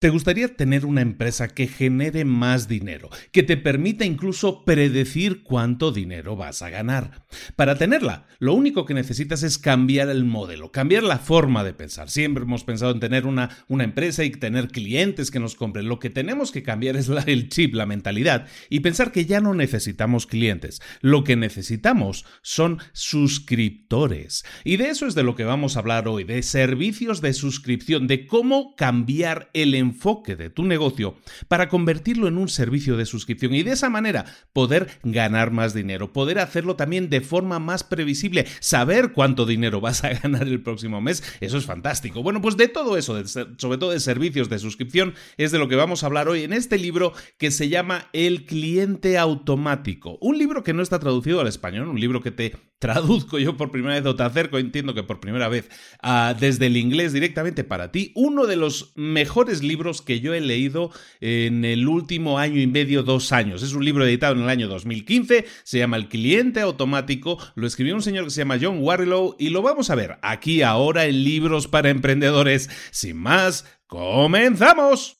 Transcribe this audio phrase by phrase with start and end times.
[0.00, 5.92] ¿Te gustaría tener una empresa que genere más dinero, que te permita incluso predecir cuánto
[5.92, 7.26] dinero vas a ganar?
[7.54, 12.08] Para tenerla, lo único que necesitas es cambiar el modelo, cambiar la forma de pensar.
[12.08, 15.86] Siempre hemos pensado en tener una, una empresa y tener clientes que nos compren.
[15.86, 19.52] Lo que tenemos que cambiar es el chip, la mentalidad, y pensar que ya no
[19.52, 20.80] necesitamos clientes.
[21.02, 24.46] Lo que necesitamos son suscriptores.
[24.64, 28.06] Y de eso es de lo que vamos a hablar hoy, de servicios de suscripción,
[28.06, 31.16] de cómo cambiar el enfoque enfoque de tu negocio
[31.48, 36.12] para convertirlo en un servicio de suscripción y de esa manera poder ganar más dinero,
[36.12, 41.00] poder hacerlo también de forma más previsible, saber cuánto dinero vas a ganar el próximo
[41.00, 42.22] mes, eso es fantástico.
[42.22, 45.76] Bueno, pues de todo eso, sobre todo de servicios de suscripción, es de lo que
[45.76, 50.62] vamos a hablar hoy en este libro que se llama El cliente automático, un libro
[50.62, 54.06] que no está traducido al español, un libro que te traduzco yo por primera vez
[54.06, 55.68] o te acerco, entiendo que por primera vez,
[56.40, 60.90] desde el inglés directamente para ti, uno de los mejores libros que yo he leído
[61.20, 63.62] en el último año y medio, dos años.
[63.62, 67.94] Es un libro editado en el año 2015, se llama El cliente automático, lo escribió
[67.94, 71.22] un señor que se llama John Warrilow y lo vamos a ver aquí ahora en
[71.22, 72.70] Libros para Emprendedores.
[72.90, 75.19] Sin más, comenzamos.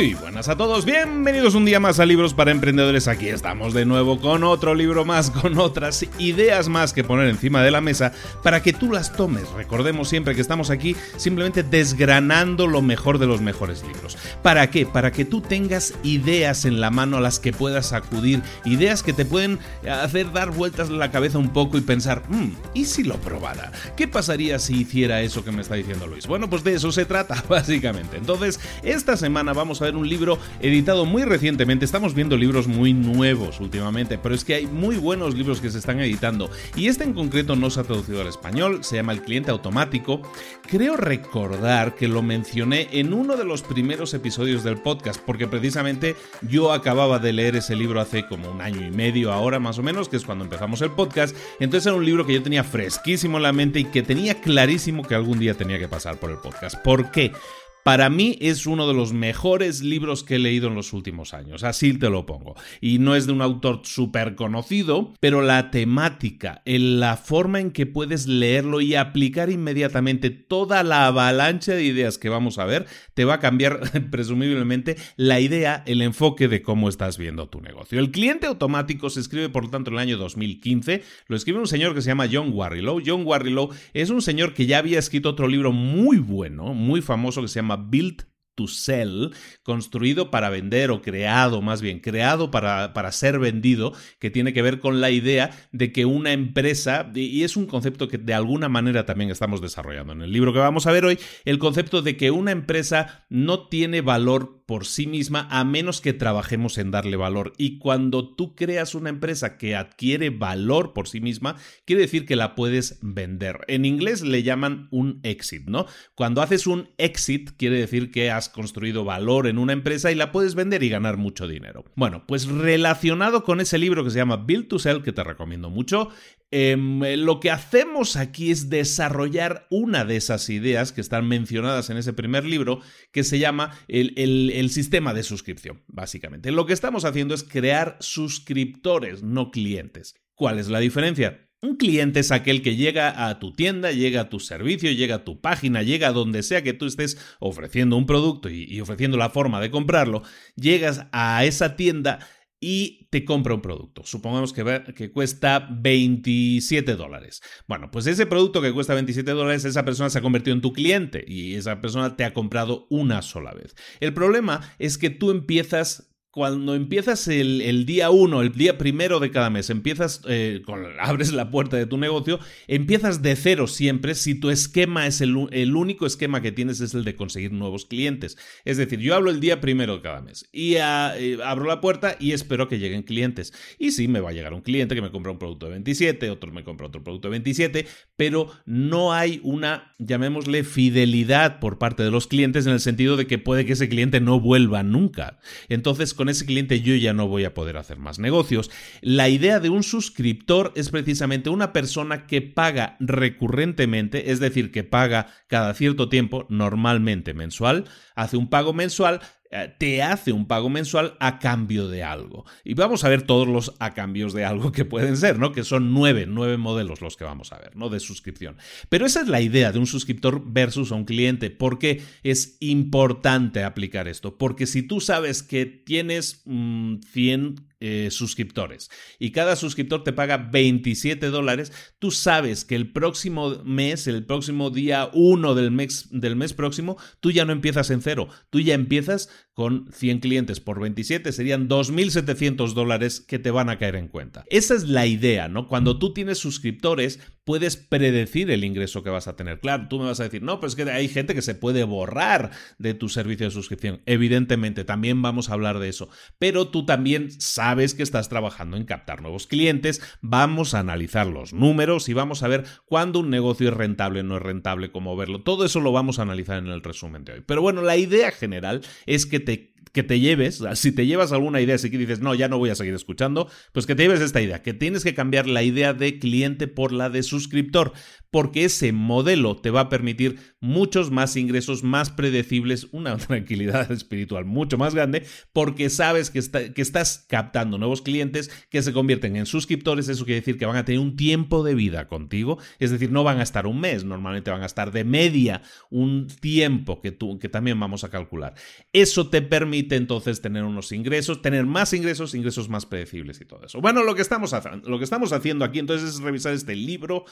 [0.00, 3.06] Buenas a todos, bienvenidos un día más a Libros para Emprendedores.
[3.06, 7.62] Aquí estamos de nuevo con otro libro más, con otras ideas más que poner encima
[7.62, 8.12] de la mesa
[8.42, 9.46] para que tú las tomes.
[9.50, 14.16] Recordemos siempre que estamos aquí simplemente desgranando lo mejor de los mejores libros.
[14.42, 14.86] ¿Para qué?
[14.86, 19.12] Para que tú tengas ideas en la mano a las que puedas acudir, ideas que
[19.12, 23.18] te pueden hacer dar vueltas la cabeza un poco y pensar, mmm, ¿y si lo
[23.18, 23.70] probara?
[23.98, 26.26] ¿Qué pasaría si hiciera eso que me está diciendo Luis?
[26.26, 28.16] Bueno, pues de eso se trata, básicamente.
[28.16, 31.84] Entonces, esta semana vamos a un libro editado muy recientemente.
[31.84, 35.78] Estamos viendo libros muy nuevos últimamente, pero es que hay muy buenos libros que se
[35.78, 36.50] están editando.
[36.76, 40.22] Y este en concreto no se ha traducido al español, se llama El cliente automático.
[40.68, 46.16] Creo recordar que lo mencioné en uno de los primeros episodios del podcast, porque precisamente
[46.42, 49.82] yo acababa de leer ese libro hace como un año y medio ahora más o
[49.82, 51.36] menos, que es cuando empezamos el podcast.
[51.58, 55.02] Entonces era un libro que yo tenía fresquísimo en la mente y que tenía clarísimo
[55.02, 56.76] que algún día tenía que pasar por el podcast.
[56.82, 57.32] ¿Por qué?
[57.90, 61.64] Para mí es uno de los mejores libros que he leído en los últimos años,
[61.64, 62.54] así te lo pongo.
[62.80, 67.86] Y no es de un autor súper conocido, pero la temática, la forma en que
[67.86, 73.24] puedes leerlo y aplicar inmediatamente toda la avalancha de ideas que vamos a ver, te
[73.24, 73.80] va a cambiar
[74.12, 77.98] presumiblemente la idea, el enfoque de cómo estás viendo tu negocio.
[77.98, 81.66] El cliente automático se escribe por lo tanto en el año 2015, lo escribe un
[81.66, 83.02] señor que se llama John Warrilow.
[83.04, 87.42] John Warrilow es un señor que ya había escrito otro libro muy bueno, muy famoso
[87.42, 88.22] que se llama Built
[88.54, 89.32] to Sell,
[89.62, 94.62] construido para vender o creado, más bien, creado para, para, ser vendido, que tiene que
[94.62, 98.68] ver con la idea de que una empresa, y es un concepto que de alguna
[98.68, 102.16] manera también estamos desarrollando en el libro que vamos a ver hoy, el concepto de
[102.16, 107.16] que una empresa no tiene valor por sí misma a menos que trabajemos en darle
[107.16, 107.54] valor.
[107.58, 112.36] Y cuando tú creas una empresa que adquiere valor por sí misma, quiere decir que
[112.36, 113.62] la puedes vender.
[113.66, 115.86] En inglés le llaman un exit, ¿no?
[116.14, 120.30] Cuando haces un exit, quiere decir que has construido valor en una empresa y la
[120.30, 121.84] puedes vender y ganar mucho dinero.
[121.96, 125.68] Bueno, pues relacionado con ese libro que se llama Build to Sell, que te recomiendo
[125.68, 126.10] mucho,
[126.50, 131.96] eh, lo que hacemos aquí es desarrollar una de esas ideas que están mencionadas en
[131.96, 132.80] ese primer libro,
[133.12, 136.50] que se llama el, el sistema de suscripción, básicamente.
[136.50, 140.14] Lo que estamos haciendo es crear suscriptores, no clientes.
[140.34, 141.50] ¿Cuál es la diferencia?
[141.62, 145.24] Un cliente es aquel que llega a tu tienda, llega a tu servicio, llega a
[145.24, 149.28] tu página, llega a donde sea que tú estés ofreciendo un producto y, ofreciendo la
[149.28, 150.22] forma de comprarlo,
[150.56, 152.26] llegas a esa tienda
[152.60, 154.02] y te compra un producto.
[154.04, 157.42] Supongamos que, que, cuesta 27 dólares.
[157.66, 160.72] Bueno, pues ese producto que cuesta 27 dólares, esa persona se ha convertido en tu
[160.74, 163.74] cliente y esa persona te ha comprado una sola vez.
[164.00, 169.32] El problema es que tú empiezas cuando empiezas el, día uno, el día primero de
[169.32, 170.62] cada mes, empiezas, eh,
[171.00, 172.38] abres la puerta de tu negocio,
[172.68, 177.02] empiezas de cero siempre si tu esquema es el, único esquema que tienes es el
[177.02, 178.38] de conseguir nuevos clientes.
[178.64, 181.80] Es decir, yo hablo el día primero de cada mes y ah, eh, abro la
[181.80, 183.52] puerta y espero que lleguen clientes.
[183.78, 186.30] Y sí, me va a llegar un cliente que me compra un producto de 27,
[186.30, 187.86] otro me compra otro producto de 27,
[188.16, 193.26] pero no hay una, llamémosle, fidelidad por parte de los clientes en el sentido de
[193.26, 195.40] que puede que ese cliente no vuelva nunca.
[195.68, 198.70] Entonces, con ese cliente yo ya no voy a poder hacer más negocios.
[199.00, 204.84] La idea de un suscriptor es precisamente una persona que paga recurrentemente, es decir, que
[204.84, 209.22] paga cada cierto tiempo, normalmente mensual, hace un pago mensual
[209.78, 212.44] te hace un pago mensual a cambio de algo.
[212.64, 215.52] Y vamos a ver todos los a cambios de algo que pueden ser, ¿no?
[215.52, 217.88] Que son nueve, nueve modelos los que vamos a ver, ¿no?
[217.88, 218.56] De suscripción.
[218.88, 221.50] Pero esa es la idea de un suscriptor versus un cliente.
[221.50, 224.38] ¿Por qué es importante aplicar esto?
[224.38, 228.90] Porque si tú sabes que tienes 100 mm, eh, suscriptores.
[229.18, 234.68] Y cada suscriptor te paga 27 dólares, tú sabes que el próximo mes, el próximo
[234.68, 238.74] día 1 del mes, del mes próximo, tú ya no empiezas en cero, tú ya
[238.74, 244.08] empiezas con 100 clientes por 27, serían 2.700 dólares que te van a caer en
[244.08, 244.44] cuenta.
[244.48, 245.66] Esa es la idea, ¿no?
[245.66, 249.58] Cuando tú tienes suscriptores, puedes predecir el ingreso que vas a tener.
[249.58, 251.82] Claro, tú me vas a decir, no, pero es que hay gente que se puede
[251.82, 254.02] borrar de tu servicio de suscripción.
[254.06, 256.08] Evidentemente, también vamos a hablar de eso,
[256.38, 261.52] pero tú también sabes que estás trabajando en captar nuevos clientes, vamos a analizar los
[261.52, 265.16] números y vamos a ver cuándo un negocio es rentable o no es rentable, cómo
[265.16, 265.42] verlo.
[265.42, 267.42] Todo eso lo vamos a analizar en el resumen de hoy.
[267.44, 271.60] Pero bueno, la idea general es que te que te lleves, si te llevas alguna
[271.60, 274.40] idea, si dices, no, ya no voy a seguir escuchando, pues que te lleves esta
[274.40, 277.92] idea, que tienes que cambiar la idea de cliente por la de suscriptor,
[278.30, 284.44] porque ese modelo te va a permitir muchos más ingresos más predecibles, una tranquilidad espiritual
[284.44, 286.40] mucho más grande, porque sabes que,
[286.72, 290.76] que estás captando nuevos clientes que se convierten en suscriptores, eso quiere decir que van
[290.76, 294.04] a tener un tiempo de vida contigo, es decir, no van a estar un mes,
[294.04, 298.54] normalmente van a estar de media un tiempo que, tú, que también vamos a calcular.
[298.92, 303.64] Eso te permite entonces tener unos ingresos, tener más ingresos, ingresos más predecibles y todo
[303.64, 303.80] eso.
[303.80, 304.54] Bueno, lo que estamos,
[304.84, 307.24] lo que estamos haciendo aquí entonces es revisar este libro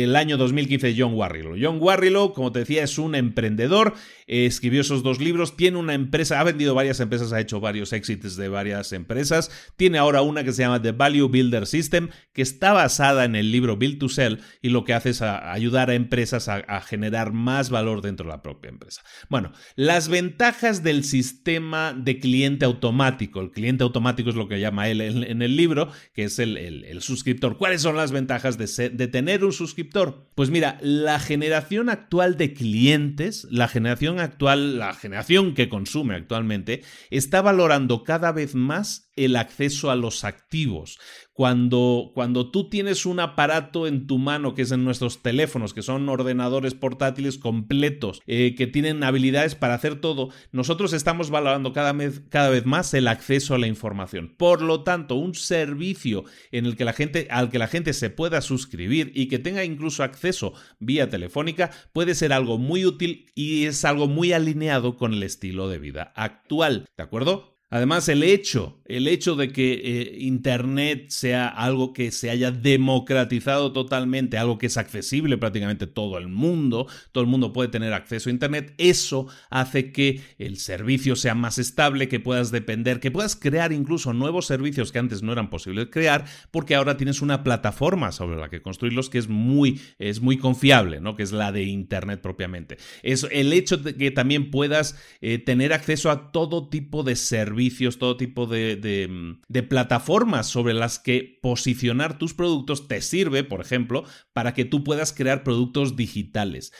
[0.00, 1.56] del año 2015 de John Warrilow.
[1.60, 3.94] John Warrilow, como te decía, es un emprendedor,
[4.26, 8.36] escribió esos dos libros, tiene una empresa, ha vendido varias empresas, ha hecho varios éxitos
[8.36, 12.72] de varias empresas, tiene ahora una que se llama The Value Builder System, que está
[12.72, 16.48] basada en el libro Build to Sell y lo que hace es ayudar a empresas
[16.48, 19.02] a generar más valor dentro de la propia empresa.
[19.28, 23.40] Bueno, las ventajas del sistema de cliente automático.
[23.40, 27.56] El cliente automático es lo que llama él en, el libro, que es el, suscriptor.
[27.56, 29.89] ¿Cuáles son las ventajas de tener un suscriptor?
[30.34, 36.82] Pues mira, la generación actual de clientes, la generación actual, la generación que consume actualmente,
[37.10, 40.98] está valorando cada vez más el acceso a los activos.
[41.40, 45.80] Cuando, cuando tú tienes un aparato en tu mano, que es en nuestros teléfonos, que
[45.80, 51.94] son ordenadores portátiles completos, eh, que tienen habilidades para hacer todo, nosotros estamos valorando cada
[51.94, 54.34] vez, cada vez más el acceso a la información.
[54.36, 58.10] Por lo tanto, un servicio en el que la gente, al que la gente se
[58.10, 63.64] pueda suscribir y que tenga incluso acceso vía telefónica puede ser algo muy útil y
[63.64, 66.84] es algo muy alineado con el estilo de vida actual.
[66.98, 67.59] ¿De acuerdo?
[67.72, 73.72] Además, el hecho, el hecho de que eh, Internet sea algo que se haya democratizado
[73.72, 78.28] totalmente, algo que es accesible prácticamente todo el mundo, todo el mundo puede tener acceso
[78.28, 83.36] a Internet, eso hace que el servicio sea más estable, que puedas depender, que puedas
[83.36, 88.10] crear incluso nuevos servicios que antes no eran posibles crear, porque ahora tienes una plataforma
[88.10, 91.14] sobre la que construirlos que es muy, es muy confiable, ¿no?
[91.14, 92.78] que es la de Internet propiamente.
[93.04, 97.59] Es el hecho de que también puedas eh, tener acceso a todo tipo de servicios
[97.98, 104.04] todo tipo de, de, plataformas sobre las que posicionar tus productos te sirve, por ejemplo,
[104.32, 106.72] para que tú puedas crear productos digitales,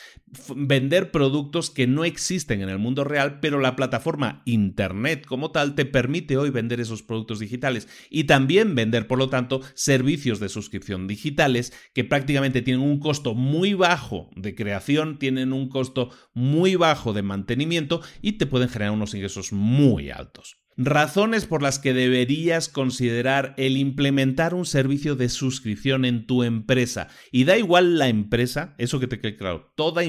[0.55, 5.75] vender productos que no existen en el mundo real, pero la plataforma Internet como tal
[5.75, 10.49] te permite hoy vender esos productos digitales y también vender, por lo tanto, servicios de
[10.49, 16.77] suscripción digitales que prácticamente tienen un costo muy bajo de creación, tienen un costo muy
[16.77, 20.57] bajo de mantenimiento y te pueden generar unos ingresos muy altos.
[20.83, 27.09] Razones por las que deberías considerar el implementar un servicio de suscripción en tu empresa.
[27.31, 30.01] Y da igual la empresa, eso que te quede claro, toda,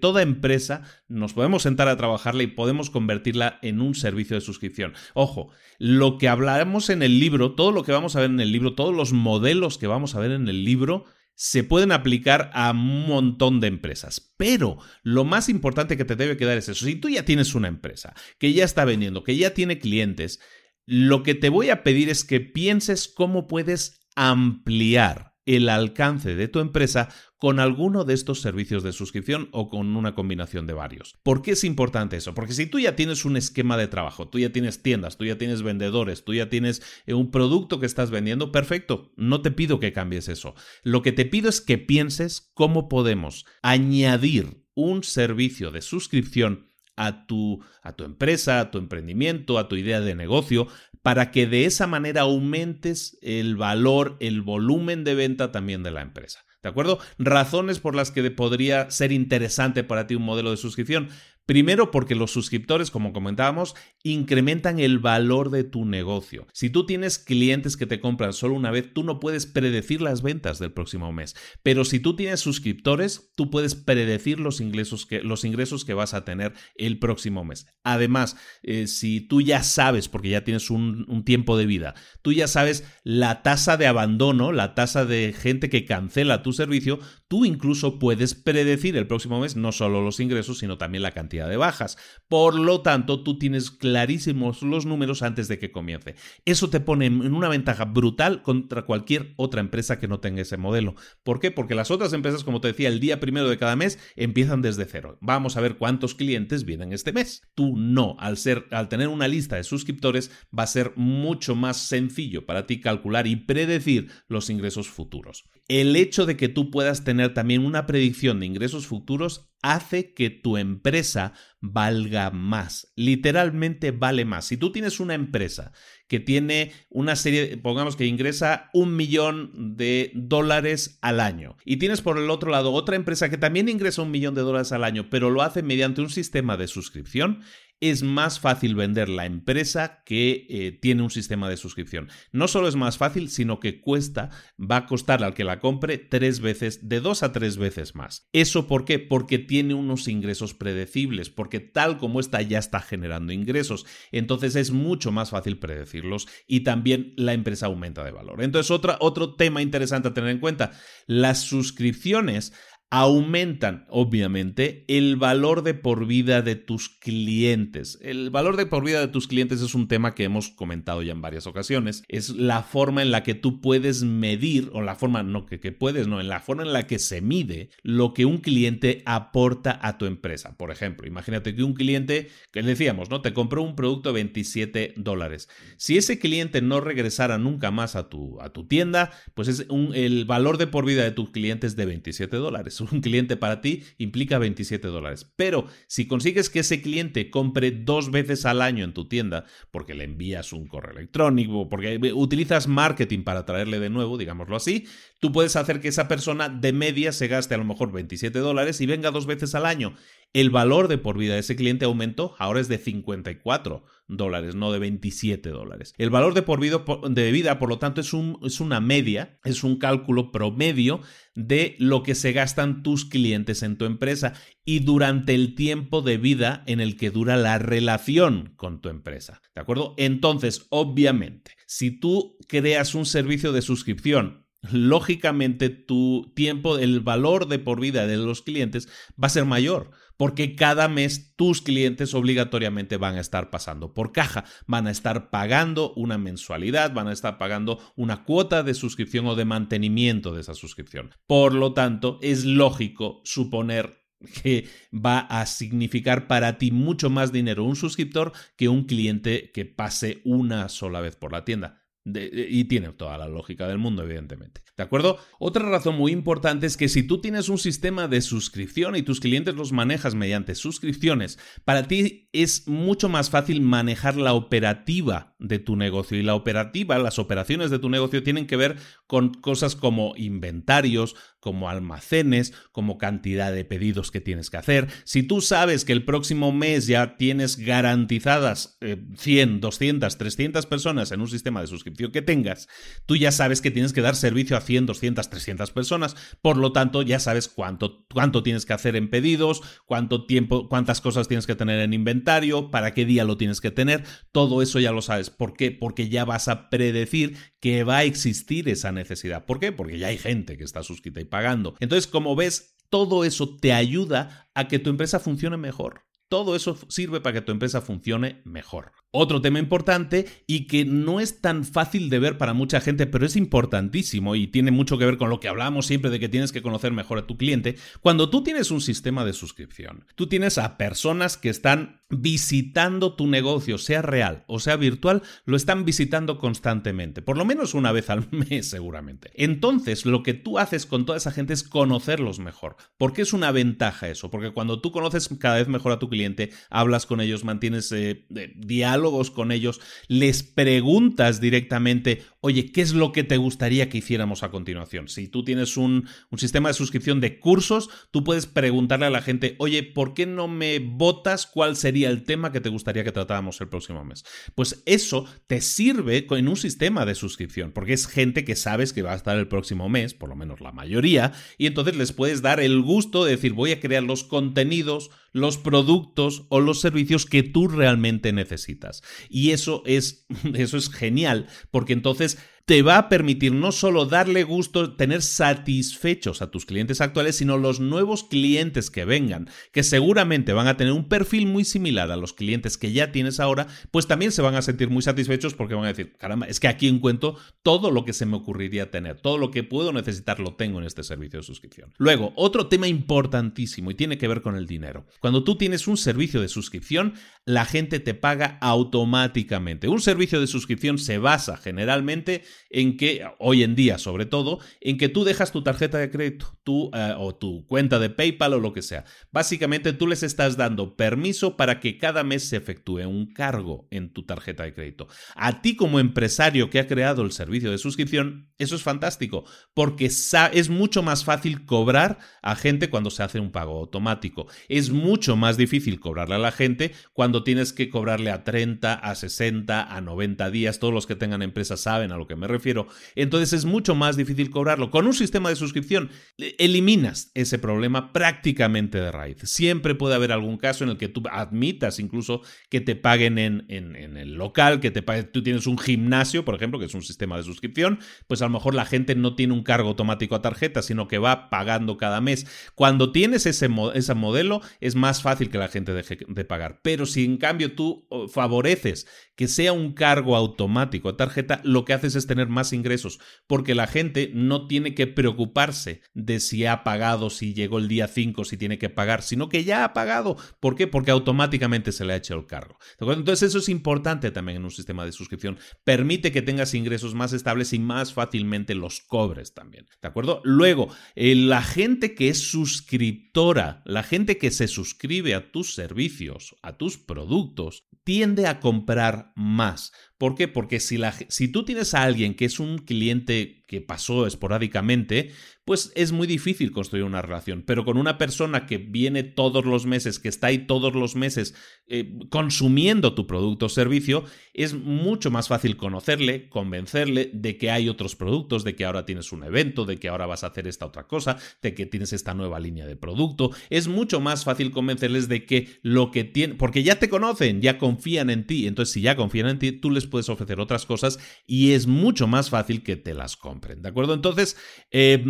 [0.00, 4.94] toda empresa nos podemos sentar a trabajarla y podemos convertirla en un servicio de suscripción.
[5.14, 8.50] Ojo, lo que hablaremos en el libro, todo lo que vamos a ver en el
[8.50, 12.70] libro, todos los modelos que vamos a ver en el libro, se pueden aplicar a
[12.70, 14.32] un montón de empresas.
[14.36, 16.84] Pero lo más importante que te debe quedar es eso.
[16.84, 20.40] Si tú ya tienes una empresa que ya está vendiendo, que ya tiene clientes,
[20.86, 26.46] lo que te voy a pedir es que pienses cómo puedes ampliar el alcance de
[26.46, 31.16] tu empresa con alguno de estos servicios de suscripción o con una combinación de varios.
[31.24, 32.34] ¿Por qué es importante eso?
[32.34, 35.38] Porque si tú ya tienes un esquema de trabajo, tú ya tienes tiendas, tú ya
[35.38, 39.80] tienes vendedores, tú ya tienes eh, un producto que estás vendiendo, perfecto, no te pido
[39.80, 40.54] que cambies eso.
[40.84, 47.26] Lo que te pido es que pienses cómo podemos añadir un servicio de suscripción a
[47.26, 50.68] tu, a tu empresa, a tu emprendimiento, a tu idea de negocio,
[51.02, 56.02] para que de esa manera aumentes el valor, el volumen de venta también de la
[56.02, 56.40] empresa.
[56.62, 56.98] ¿De acuerdo?
[57.18, 61.08] Razones por las que podría ser interesante para ti un modelo de suscripción.
[61.50, 66.46] Primero porque los suscriptores, como comentábamos, incrementan el valor de tu negocio.
[66.52, 70.22] Si tú tienes clientes que te compran solo una vez, tú no puedes predecir las
[70.22, 71.34] ventas del próximo mes.
[71.64, 76.14] Pero si tú tienes suscriptores, tú puedes predecir los ingresos que, los ingresos que vas
[76.14, 77.66] a tener el próximo mes.
[77.82, 82.32] Además, eh, si tú ya sabes, porque ya tienes un, un tiempo de vida, tú
[82.32, 87.00] ya sabes la tasa de abandono, la tasa de gente que cancela tu servicio,
[87.30, 91.48] tú incluso puedes predecir el próximo mes no solo los ingresos, sino también la cantidad
[91.48, 91.96] de bajas.
[92.26, 96.16] Por lo tanto, tú tienes clarísimos los números antes de que comience.
[96.44, 100.56] Eso te pone en una ventaja brutal contra cualquier otra empresa que no tenga ese
[100.56, 100.96] modelo.
[101.22, 101.52] ¿Por qué?
[101.52, 104.84] Porque las otras empresas, como te decía, el día primero de cada mes empiezan desde
[104.86, 105.16] cero.
[105.20, 107.42] Vamos a ver cuántos clientes vienen este mes.
[107.54, 111.76] Tú no, al ser, al tener una lista de suscriptores, va a ser mucho más
[111.76, 115.44] sencillo para ti calcular y predecir los ingresos futuros.
[115.70, 120.28] El hecho de que tú puedas tener también una predicción de ingresos futuros hace que
[120.28, 122.92] tu empresa valga más.
[122.96, 124.46] Literalmente vale más.
[124.46, 125.70] Si tú tienes una empresa
[126.08, 132.00] que tiene una serie, pongamos que ingresa un millón de dólares al año, y tienes
[132.00, 135.08] por el otro lado otra empresa que también ingresa un millón de dólares al año,
[135.08, 137.42] pero lo hace mediante un sistema de suscripción,
[137.80, 142.08] es más fácil vender la empresa que eh, tiene un sistema de suscripción.
[142.30, 145.96] No solo es más fácil, sino que cuesta, va a costar al que la compre
[145.96, 148.28] tres veces, de dos a tres veces más.
[148.32, 148.98] ¿Eso por qué?
[148.98, 153.86] Porque tiene unos ingresos predecibles, porque tal como está ya está generando ingresos.
[154.12, 158.42] Entonces es mucho más fácil predecirlos y también la empresa aumenta de valor.
[158.42, 160.72] Entonces otra, otro tema interesante a tener en cuenta,
[161.06, 162.52] las suscripciones
[162.90, 168.00] aumentan, obviamente, el valor de por vida de tus clientes.
[168.02, 171.12] El valor de por vida de tus clientes es un tema que hemos comentado ya
[171.12, 172.02] en varias ocasiones.
[172.08, 175.70] Es la forma en la que tú puedes medir, o la forma, no que, que
[175.70, 179.78] puedes, no, en la forma en la que se mide lo que un cliente aporta
[179.80, 180.56] a tu empresa.
[180.56, 183.22] Por ejemplo, imagínate que un cliente, que decíamos, ¿no?
[183.22, 185.48] Te compró un producto de 27 dólares.
[185.76, 189.94] Si ese cliente no regresara nunca más a tu, a tu tienda, pues es un,
[189.94, 193.84] el valor de por vida de tus clientes de 27 dólares un cliente para ti
[193.98, 195.32] implica 27 dólares.
[195.36, 199.94] Pero si consigues que ese cliente compre dos veces al año en tu tienda, porque
[199.94, 204.86] le envías un correo electrónico, porque utilizas marketing para traerle de nuevo, digámoslo así,
[205.20, 208.80] tú puedes hacer que esa persona de media se gaste a lo mejor 27 dólares
[208.80, 209.94] y venga dos veces al año.
[210.32, 214.72] El valor de por vida de ese cliente aumentó, ahora es de 54 dólares, no
[214.72, 215.92] de 27 dólares.
[215.98, 219.38] El valor de por vida, de vida por lo tanto, es, un, es una media,
[219.44, 221.00] es un cálculo promedio
[221.34, 224.32] de lo que se gastan tus clientes en tu empresa
[224.64, 229.42] y durante el tiempo de vida en el que dura la relación con tu empresa.
[229.54, 229.94] ¿De acuerdo?
[229.98, 237.58] Entonces, obviamente, si tú creas un servicio de suscripción lógicamente tu tiempo, el valor de
[237.58, 242.96] por vida de los clientes va a ser mayor, porque cada mes tus clientes obligatoriamente
[242.96, 247.38] van a estar pasando por caja, van a estar pagando una mensualidad, van a estar
[247.38, 251.14] pagando una cuota de suscripción o de mantenimiento de esa suscripción.
[251.26, 254.00] Por lo tanto, es lógico suponer
[254.42, 259.64] que va a significar para ti mucho más dinero un suscriptor que un cliente que
[259.64, 264.62] pase una sola vez por la tienda y tiene toda la lógica del mundo, evidentemente.
[264.76, 265.18] ¿De acuerdo?
[265.38, 269.20] Otra razón muy importante es que si tú tienes un sistema de suscripción y tus
[269.20, 275.58] clientes los manejas mediante suscripciones, para ti es mucho más fácil manejar la operativa de
[275.58, 276.18] tu negocio.
[276.18, 278.76] Y la operativa, las operaciones de tu negocio tienen que ver
[279.06, 284.88] con cosas como inventarios, como almacenes, como cantidad de pedidos que tienes que hacer.
[285.04, 288.78] Si tú sabes que el próximo mes ya tienes garantizadas
[289.16, 292.68] 100, 200, 300 personas en un sistema de suscripción que tengas,
[293.06, 296.16] tú ya sabes que tienes que dar servicio a 100, 200, 300 personas.
[296.42, 301.00] Por lo tanto, ya sabes cuánto, cuánto tienes que hacer en pedidos, cuánto tiempo, cuántas
[301.00, 304.04] cosas tienes que tener en inventario, para qué día lo tienes que tener.
[304.32, 305.30] Todo eso ya lo sabes.
[305.30, 305.70] ¿Por qué?
[305.70, 309.44] Porque ya vas a predecir que va a existir esa necesidad.
[309.44, 309.72] ¿Por qué?
[309.72, 311.76] Porque ya hay gente que está suscrita y pagando.
[311.80, 316.02] Entonces, como ves, todo eso te ayuda a que tu empresa funcione mejor.
[316.28, 318.92] Todo eso sirve para que tu empresa funcione mejor.
[319.12, 323.26] Otro tema importante y que no es tan fácil de ver para mucha gente, pero
[323.26, 326.52] es importantísimo y tiene mucho que ver con lo que hablamos siempre de que tienes
[326.52, 327.76] que conocer mejor a tu cliente.
[328.00, 333.26] Cuando tú tienes un sistema de suscripción, tú tienes a personas que están visitando tu
[333.26, 338.10] negocio, sea real o sea virtual, lo están visitando constantemente, por lo menos una vez
[338.10, 339.30] al mes seguramente.
[339.34, 342.76] Entonces, lo que tú haces con toda esa gente es conocerlos mejor.
[342.98, 344.30] ¿Por qué es una ventaja eso?
[344.30, 348.26] Porque cuando tú conoces cada vez mejor a tu cliente, hablas con ellos, mantienes eh,
[348.56, 348.99] diálogo,
[349.30, 354.50] con ellos, les preguntas directamente, oye, ¿qué es lo que te gustaría que hiciéramos a
[354.50, 355.08] continuación?
[355.08, 359.22] Si tú tienes un, un sistema de suscripción de cursos, tú puedes preguntarle a la
[359.22, 363.12] gente, oye, ¿por qué no me votas cuál sería el tema que te gustaría que
[363.12, 364.24] tratáramos el próximo mes?
[364.54, 369.02] Pues eso te sirve en un sistema de suscripción, porque es gente que sabes que
[369.02, 372.42] va a estar el próximo mes, por lo menos la mayoría, y entonces les puedes
[372.42, 377.26] dar el gusto de decir, voy a crear los contenidos, los productos o los servicios
[377.26, 379.02] que tú realmente necesitas.
[379.28, 384.44] Y eso es, eso es genial, porque entonces te va a permitir no solo darle
[384.44, 390.52] gusto, tener satisfechos a tus clientes actuales, sino los nuevos clientes que vengan, que seguramente
[390.52, 394.06] van a tener un perfil muy similar a los clientes que ya tienes ahora, pues
[394.06, 396.86] también se van a sentir muy satisfechos porque van a decir, caramba, es que aquí
[396.86, 400.78] encuentro todo lo que se me ocurriría tener, todo lo que puedo necesitar lo tengo
[400.78, 401.92] en este servicio de suscripción.
[401.98, 405.06] Luego, otro tema importantísimo y tiene que ver con el dinero.
[405.20, 407.14] Cuando tú tienes un servicio de suscripción,
[407.44, 409.88] la gente te paga automáticamente.
[409.88, 414.98] Un servicio de suscripción se basa generalmente en que, hoy en día sobre todo, en
[414.98, 418.60] que tú dejas tu tarjeta de crédito tú, eh, o tu cuenta de PayPal o
[418.60, 419.04] lo que sea.
[419.30, 424.12] Básicamente tú les estás dando permiso para que cada mes se efectúe un cargo en
[424.12, 425.08] tu tarjeta de crédito.
[425.34, 429.44] A ti como empresario que ha creado el servicio de suscripción, eso es fantástico,
[429.74, 434.46] porque es mucho más fácil cobrar a gente cuando se hace un pago automático.
[434.68, 439.14] Es mucho más difícil cobrarle a la gente cuando tienes que cobrarle a 30, a
[439.14, 440.78] 60, a 90 días.
[440.78, 442.86] Todos los que tengan empresas saben a lo que me refiero.
[443.14, 444.90] Entonces es mucho más difícil cobrarlo.
[444.90, 446.10] Con un sistema de suscripción
[446.58, 449.38] eliminas ese problema prácticamente de raíz.
[449.44, 453.64] Siempre puede haber algún caso en el que tú admitas incluso que te paguen en,
[453.68, 457.36] en, el local, que te tú tienes un gimnasio, por ejemplo, que es un sistema
[457.36, 460.82] de suscripción, pues a lo mejor la gente no tiene un cargo automático a tarjeta,
[460.82, 462.46] sino que va pagando cada mes.
[462.74, 466.80] Cuando tienes ese, ese modelo, es más fácil que la gente deje de pagar.
[466.82, 471.94] Pero si en cambio tú favoreces que sea un cargo automático a tarjeta, lo que
[471.94, 476.84] haces es tener más ingresos, porque la gente no tiene que preocuparse de si ha
[476.84, 480.36] pagado, si llegó el día 5, si tiene que pagar, sino que ya ha pagado.
[480.60, 480.86] ¿Por qué?
[480.86, 482.78] Porque automáticamente se le ha hecho el cargo.
[483.00, 485.58] Entonces eso es importante también en un sistema de suscripción.
[485.82, 489.88] Permite que tengas ingresos más estables y más fácilmente los cobres también.
[490.00, 490.40] ¿De acuerdo?
[490.44, 496.54] Luego, eh, la gente que es suscriptora, la gente que se suscribe a tus servicios,
[496.62, 499.92] a tus productos, tiende a comprar más.
[500.20, 500.48] ¿Por qué?
[500.48, 505.30] Porque si, la, si tú tienes a alguien que es un cliente que pasó esporádicamente,
[505.70, 507.62] pues es muy difícil construir una relación.
[507.64, 511.54] Pero con una persona que viene todos los meses, que está ahí todos los meses
[511.86, 517.88] eh, consumiendo tu producto o servicio, es mucho más fácil conocerle, convencerle de que hay
[517.88, 520.86] otros productos, de que ahora tienes un evento, de que ahora vas a hacer esta
[520.86, 523.52] otra cosa, de que tienes esta nueva línea de producto.
[523.68, 527.78] Es mucho más fácil convencerles de que lo que tienen, porque ya te conocen, ya
[527.78, 528.66] confían en ti.
[528.66, 532.26] Entonces, si ya confían en ti, tú les puedes ofrecer otras cosas y es mucho
[532.26, 533.82] más fácil que te las compren.
[533.82, 534.14] ¿De acuerdo?
[534.14, 534.56] Entonces,
[534.90, 535.24] eh,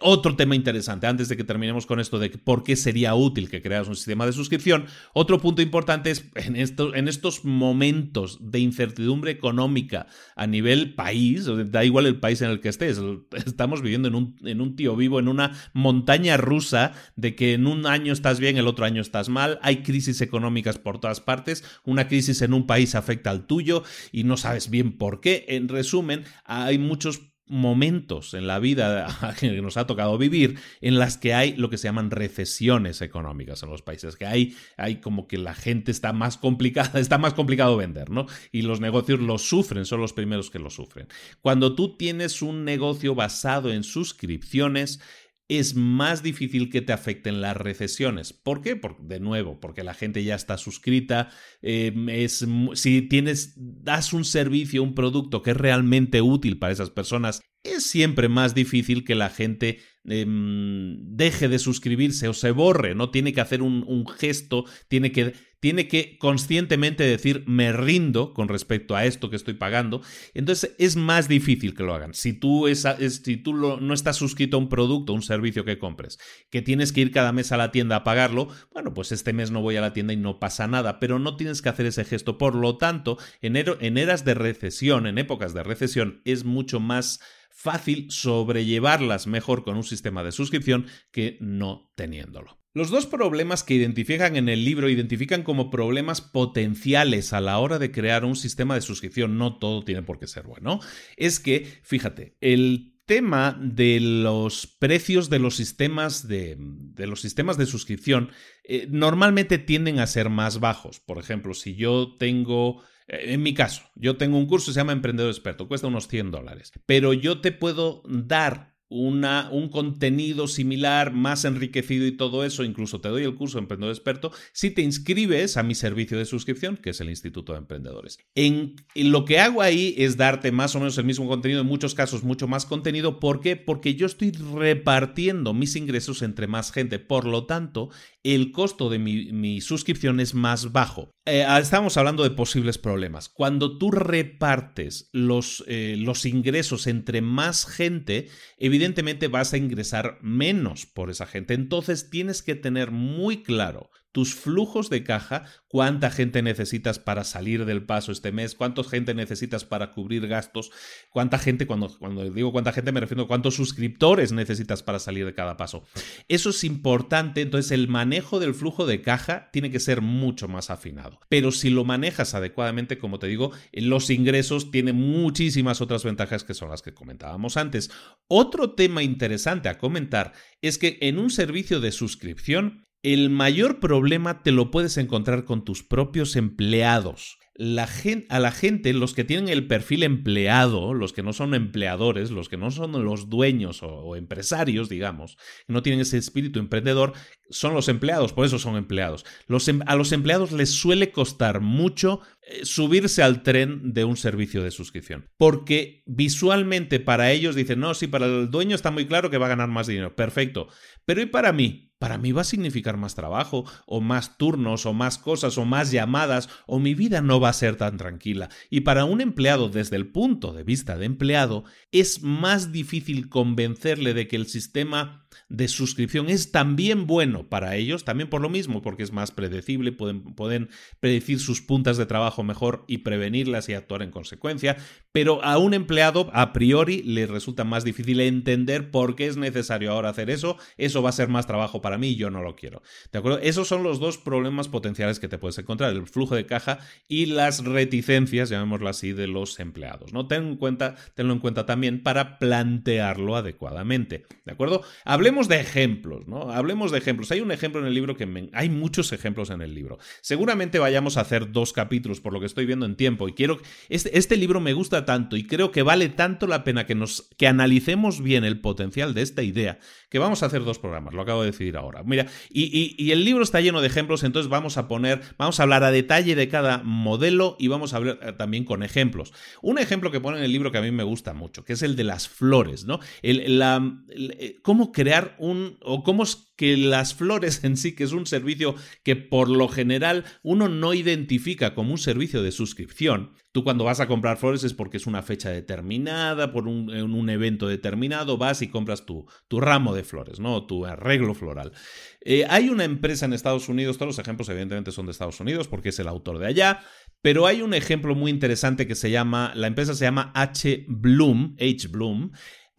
[0.00, 3.62] otro tema interesante, antes de que terminemos con esto de por qué sería útil que
[3.62, 9.30] creas un sistema de suscripción, otro punto importante es en, en estos momentos de incertidumbre
[9.30, 13.00] económica a nivel país, da igual el país en el que estés,
[13.46, 17.66] estamos viviendo en un, en un tío vivo, en una montaña rusa de que en
[17.66, 21.64] un año estás bien, el otro año estás mal, hay crisis económicas por todas partes,
[21.84, 25.44] una crisis en un país afecta al tuyo y no sabes bien por qué.
[25.48, 29.06] En resumen, hay muchos momentos en la vida
[29.38, 33.62] que nos ha tocado vivir en las que hay lo que se llaman recesiones económicas
[33.62, 37.34] en los países, que hay, hay como que la gente está más complicada, está más
[37.34, 38.26] complicado vender, ¿no?
[38.52, 41.08] Y los negocios lo sufren, son los primeros que lo sufren.
[41.42, 45.00] Cuando tú tienes un negocio basado en suscripciones,
[45.48, 48.32] es más difícil que te afecten las recesiones.
[48.32, 48.76] ¿Por qué?
[48.76, 51.30] Porque, de nuevo, porque la gente ya está suscrita.
[51.60, 56.90] Em, es, si tienes, das un servicio, un producto que es realmente útil para esas
[56.90, 62.94] personas, es siempre más difícil que la gente em, deje de suscribirse o se borre.
[62.94, 68.48] No tiene que hacer un, gesto, tiene que tiene que conscientemente decir me rindo con
[68.48, 70.02] respecto a esto que estoy pagando.
[70.34, 72.14] Entonces es más difícil que lo hagan.
[72.14, 76.18] Si tú, si tú no estás suscrito a un producto, un servicio que compres,
[76.50, 79.52] que tienes que ir cada mes a la tienda a pagarlo, bueno, pues este mes
[79.52, 82.04] no voy a la tienda y no pasa nada, pero no tienes que hacer ese
[82.04, 82.38] gesto.
[82.38, 87.20] Por lo tanto, en, en eras de recesión, en épocas de recesión, es mucho más
[87.54, 92.58] fácil sobrellevarlas mejor con un sistema de suscripción que no teniéndolo.
[92.74, 97.78] Los dos problemas que identifican en el libro identifican como problemas potenciales a la hora
[97.78, 99.36] de crear un sistema de suscripción.
[99.36, 100.80] No todo tiene por qué ser bueno.
[101.16, 107.58] Es que, fíjate, el tema de los precios de los sistemas de, de los sistemas
[107.58, 108.30] de suscripción
[108.64, 110.98] eh, normalmente tienden a ser más bajos.
[111.00, 114.92] Por ejemplo, si yo tengo en mi caso, yo tengo un curso que se llama
[114.92, 121.14] Emprendedor Experto, cuesta unos 100 dólares, pero yo te puedo dar una, un contenido similar,
[121.14, 124.82] más enriquecido y todo eso, incluso te doy el curso de Emprendedor Experto, si te
[124.82, 128.18] inscribes a mi servicio de suscripción, que es el Instituto de Emprendedores.
[128.34, 131.94] En, lo que hago ahí es darte más o menos el mismo contenido, en muchos
[131.94, 133.18] casos mucho más contenido.
[133.18, 133.56] ¿Por qué?
[133.56, 136.98] Porque yo estoy repartiendo mis ingresos entre más gente.
[136.98, 137.88] Por lo tanto,
[138.22, 141.10] el costo de mi, suscripción es más bajo.
[141.26, 143.28] Eh, ah, estamos hablando de posibles problemas.
[143.28, 150.86] Cuando tú repartes los, eh, los ingresos entre más gente, evidentemente vas a ingresar menos
[150.86, 151.54] por esa gente.
[151.54, 157.64] Entonces tienes que tener muy claro tus flujos de caja, cuánta gente necesitas para salir
[157.64, 160.70] del paso este mes, cuánta gente necesitas para cubrir gastos,
[161.10, 165.24] cuánta gente, cuando, cuando digo cuánta gente me refiero a cuántos suscriptores necesitas para salir
[165.24, 165.84] de cada paso.
[166.28, 170.70] Eso es importante, entonces el manejo del flujo de caja tiene que ser mucho más
[170.70, 171.18] afinado.
[171.28, 176.54] Pero si lo manejas adecuadamente, como te digo, los ingresos tienen muchísimas otras ventajas que
[176.54, 177.90] son las que comentábamos antes.
[178.28, 184.42] Otro tema interesante a comentar es que en un servicio de suscripción, el mayor problema
[184.42, 187.38] te lo puedes encontrar con tus propios empleados.
[188.28, 192.48] A la gente, los que tienen el perfil empleado, los que no son empleadores, los
[192.48, 195.36] que no son los dueños o, empresarios, digamos,
[195.68, 197.12] no tienen ese espíritu emprendedor,
[197.50, 199.26] son los empleados, por eso son empleados.
[199.66, 202.20] Em, a los empleados les suele costar mucho
[202.64, 208.06] subirse al tren de un servicio de suscripción, porque visualmente para ellos dicen, no, sí,
[208.06, 210.68] para el dueño está muy claro que va a ganar más dinero, perfecto,
[211.04, 211.92] pero ¿y para mí?
[212.02, 215.92] para mí va a significar más trabajo, o más turnos, o más cosas, o más
[215.92, 218.48] llamadas, o mi vida no va a ser tan tranquila.
[218.70, 224.14] Y para un empleado, desde el punto de vista de empleado, es más difícil convencerle
[224.14, 228.82] de que el sistema de suscripción es también bueno para ellos, también por lo mismo,
[228.82, 230.68] porque es más predecible, pueden, pueden
[231.00, 234.76] predecir sus puntas de trabajo mejor y prevenirlas y actuar en consecuencia,
[235.12, 239.92] pero a un empleado a priori le resulta más difícil entender por qué es necesario
[239.92, 242.56] ahora hacer eso, eso va a ser más trabajo para mí y yo no lo
[242.56, 242.82] quiero.
[243.12, 243.38] ¿De acuerdo?
[243.38, 247.26] Esos son los dos problemas potenciales que te puedes encontrar, el flujo de caja y
[247.26, 250.12] las reticencias, llamémoslo así, de los empleados.
[250.12, 250.26] ¿no?
[250.26, 254.26] Ten en cuenta, tenlo en cuenta también para plantearlo adecuadamente.
[254.44, 254.82] ¿De acuerdo?
[255.22, 256.50] Hablemos de ejemplos, ¿no?
[256.50, 257.30] Hablemos de ejemplos.
[257.30, 258.50] Hay un ejemplo en el libro que me...
[258.52, 260.00] hay muchos ejemplos en el libro.
[260.20, 263.60] Seguramente vayamos a hacer dos capítulos por lo que estoy viendo en tiempo y quiero
[263.88, 267.30] este, este libro me gusta tanto y creo que vale tanto la pena que nos
[267.38, 271.14] que analicemos bien el potencial de esta idea que vamos a hacer dos programas.
[271.14, 272.02] Lo acabo de decidir ahora.
[272.02, 275.62] Mira, y, y el libro está lleno de ejemplos, entonces vamos a poner, vamos a
[275.62, 279.32] hablar a detalle de cada modelo y vamos a hablar eh, también con ejemplos.
[279.62, 281.82] Un ejemplo que pone en el libro que a mí me gusta mucho, que es
[281.82, 282.98] el de las flores, ¿no?
[283.22, 283.80] El, la,
[284.10, 288.26] eh, cómo crear un, o cómo es que las flores en sí, que es un
[288.26, 293.32] servicio que por lo general uno no identifica como un servicio de suscripción.
[293.52, 297.30] Tú cuando vas a comprar flores es porque es una fecha determinada, por un, un
[297.30, 300.66] evento determinado, vas y compras tu, tu ramo de flores, ¿no?
[300.66, 301.72] Tu arreglo floral.
[302.22, 305.68] Eh, hay una empresa en Estados Unidos, todos los ejemplos evidentemente son de Estados Unidos
[305.68, 306.80] porque es el autor de allá,
[307.20, 310.86] pero hay un ejemplo muy interesante que se llama, la empresa se llama H.
[310.88, 311.88] Bloom, H.
[311.88, 312.32] Bloom,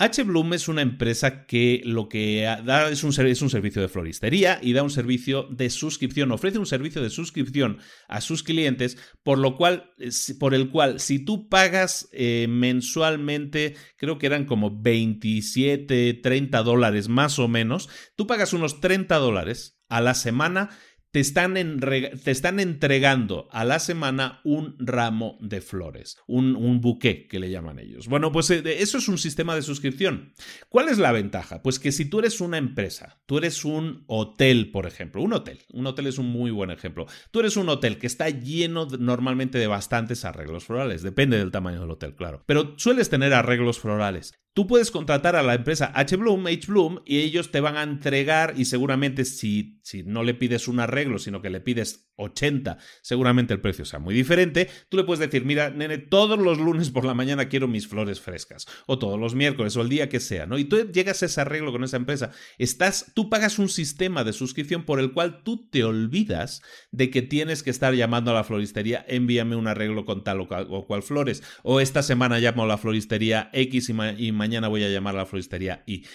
[0.10, 4.84] HBloom es una empresa que lo que da es un, servicio de floristería y da
[4.84, 9.92] un servicio de suscripción, ofrece un servicio de suscripción a sus clientes, por lo cual,
[10.40, 17.08] por el cual, si tú pagas eh, mensualmente, creo que eran como 27, 30 dólares
[17.08, 20.70] más o menos, tú pagas unos 30 dólares a la semana
[21.14, 27.40] te están, te están, entregando a la semana un ramo de flores, un, un que
[27.40, 28.08] le llaman ellos.
[28.08, 30.34] Bueno, pues eh, eso es un sistema de suscripción.
[30.70, 31.62] ¿Cuál es la ventaja?
[31.62, 35.60] Pues que si tú eres una empresa, tú eres un hotel, por ejemplo, un hotel,
[35.72, 39.60] un hotel es un muy buen ejemplo, tú eres un hotel que está lleno normalmente
[39.60, 44.34] de bastantes arreglos florales, depende del tamaño del hotel, claro, pero sueles tener arreglos florales.
[44.56, 47.82] Tú puedes contratar a la empresa H Bloom, H Bloom, y ellos te van a
[47.82, 52.78] entregar y seguramente si, si no le pides un arreglo, sino que le pides 80,
[53.02, 54.70] seguramente el precio sea muy diferente.
[54.90, 58.22] Tú le puedes decir, mira, nene, todos los lunes por la mañana quiero mis flores
[58.22, 60.58] frescas, o todos los miércoles, o el día que sea, ¿no?
[60.58, 64.34] Y tú llegas a ese arreglo con esa empresa, estás, tú pagas un sistema de
[64.34, 66.62] suscripción por el cual tú te olvidas
[66.92, 70.88] de que tienes que estar llamando a la floristería, envíame un arreglo con tal o
[70.88, 73.94] cual, flores, o esta semana llamo a la floristería X y,
[74.28, 76.06] y mañana voy a llamar a la floristería Y.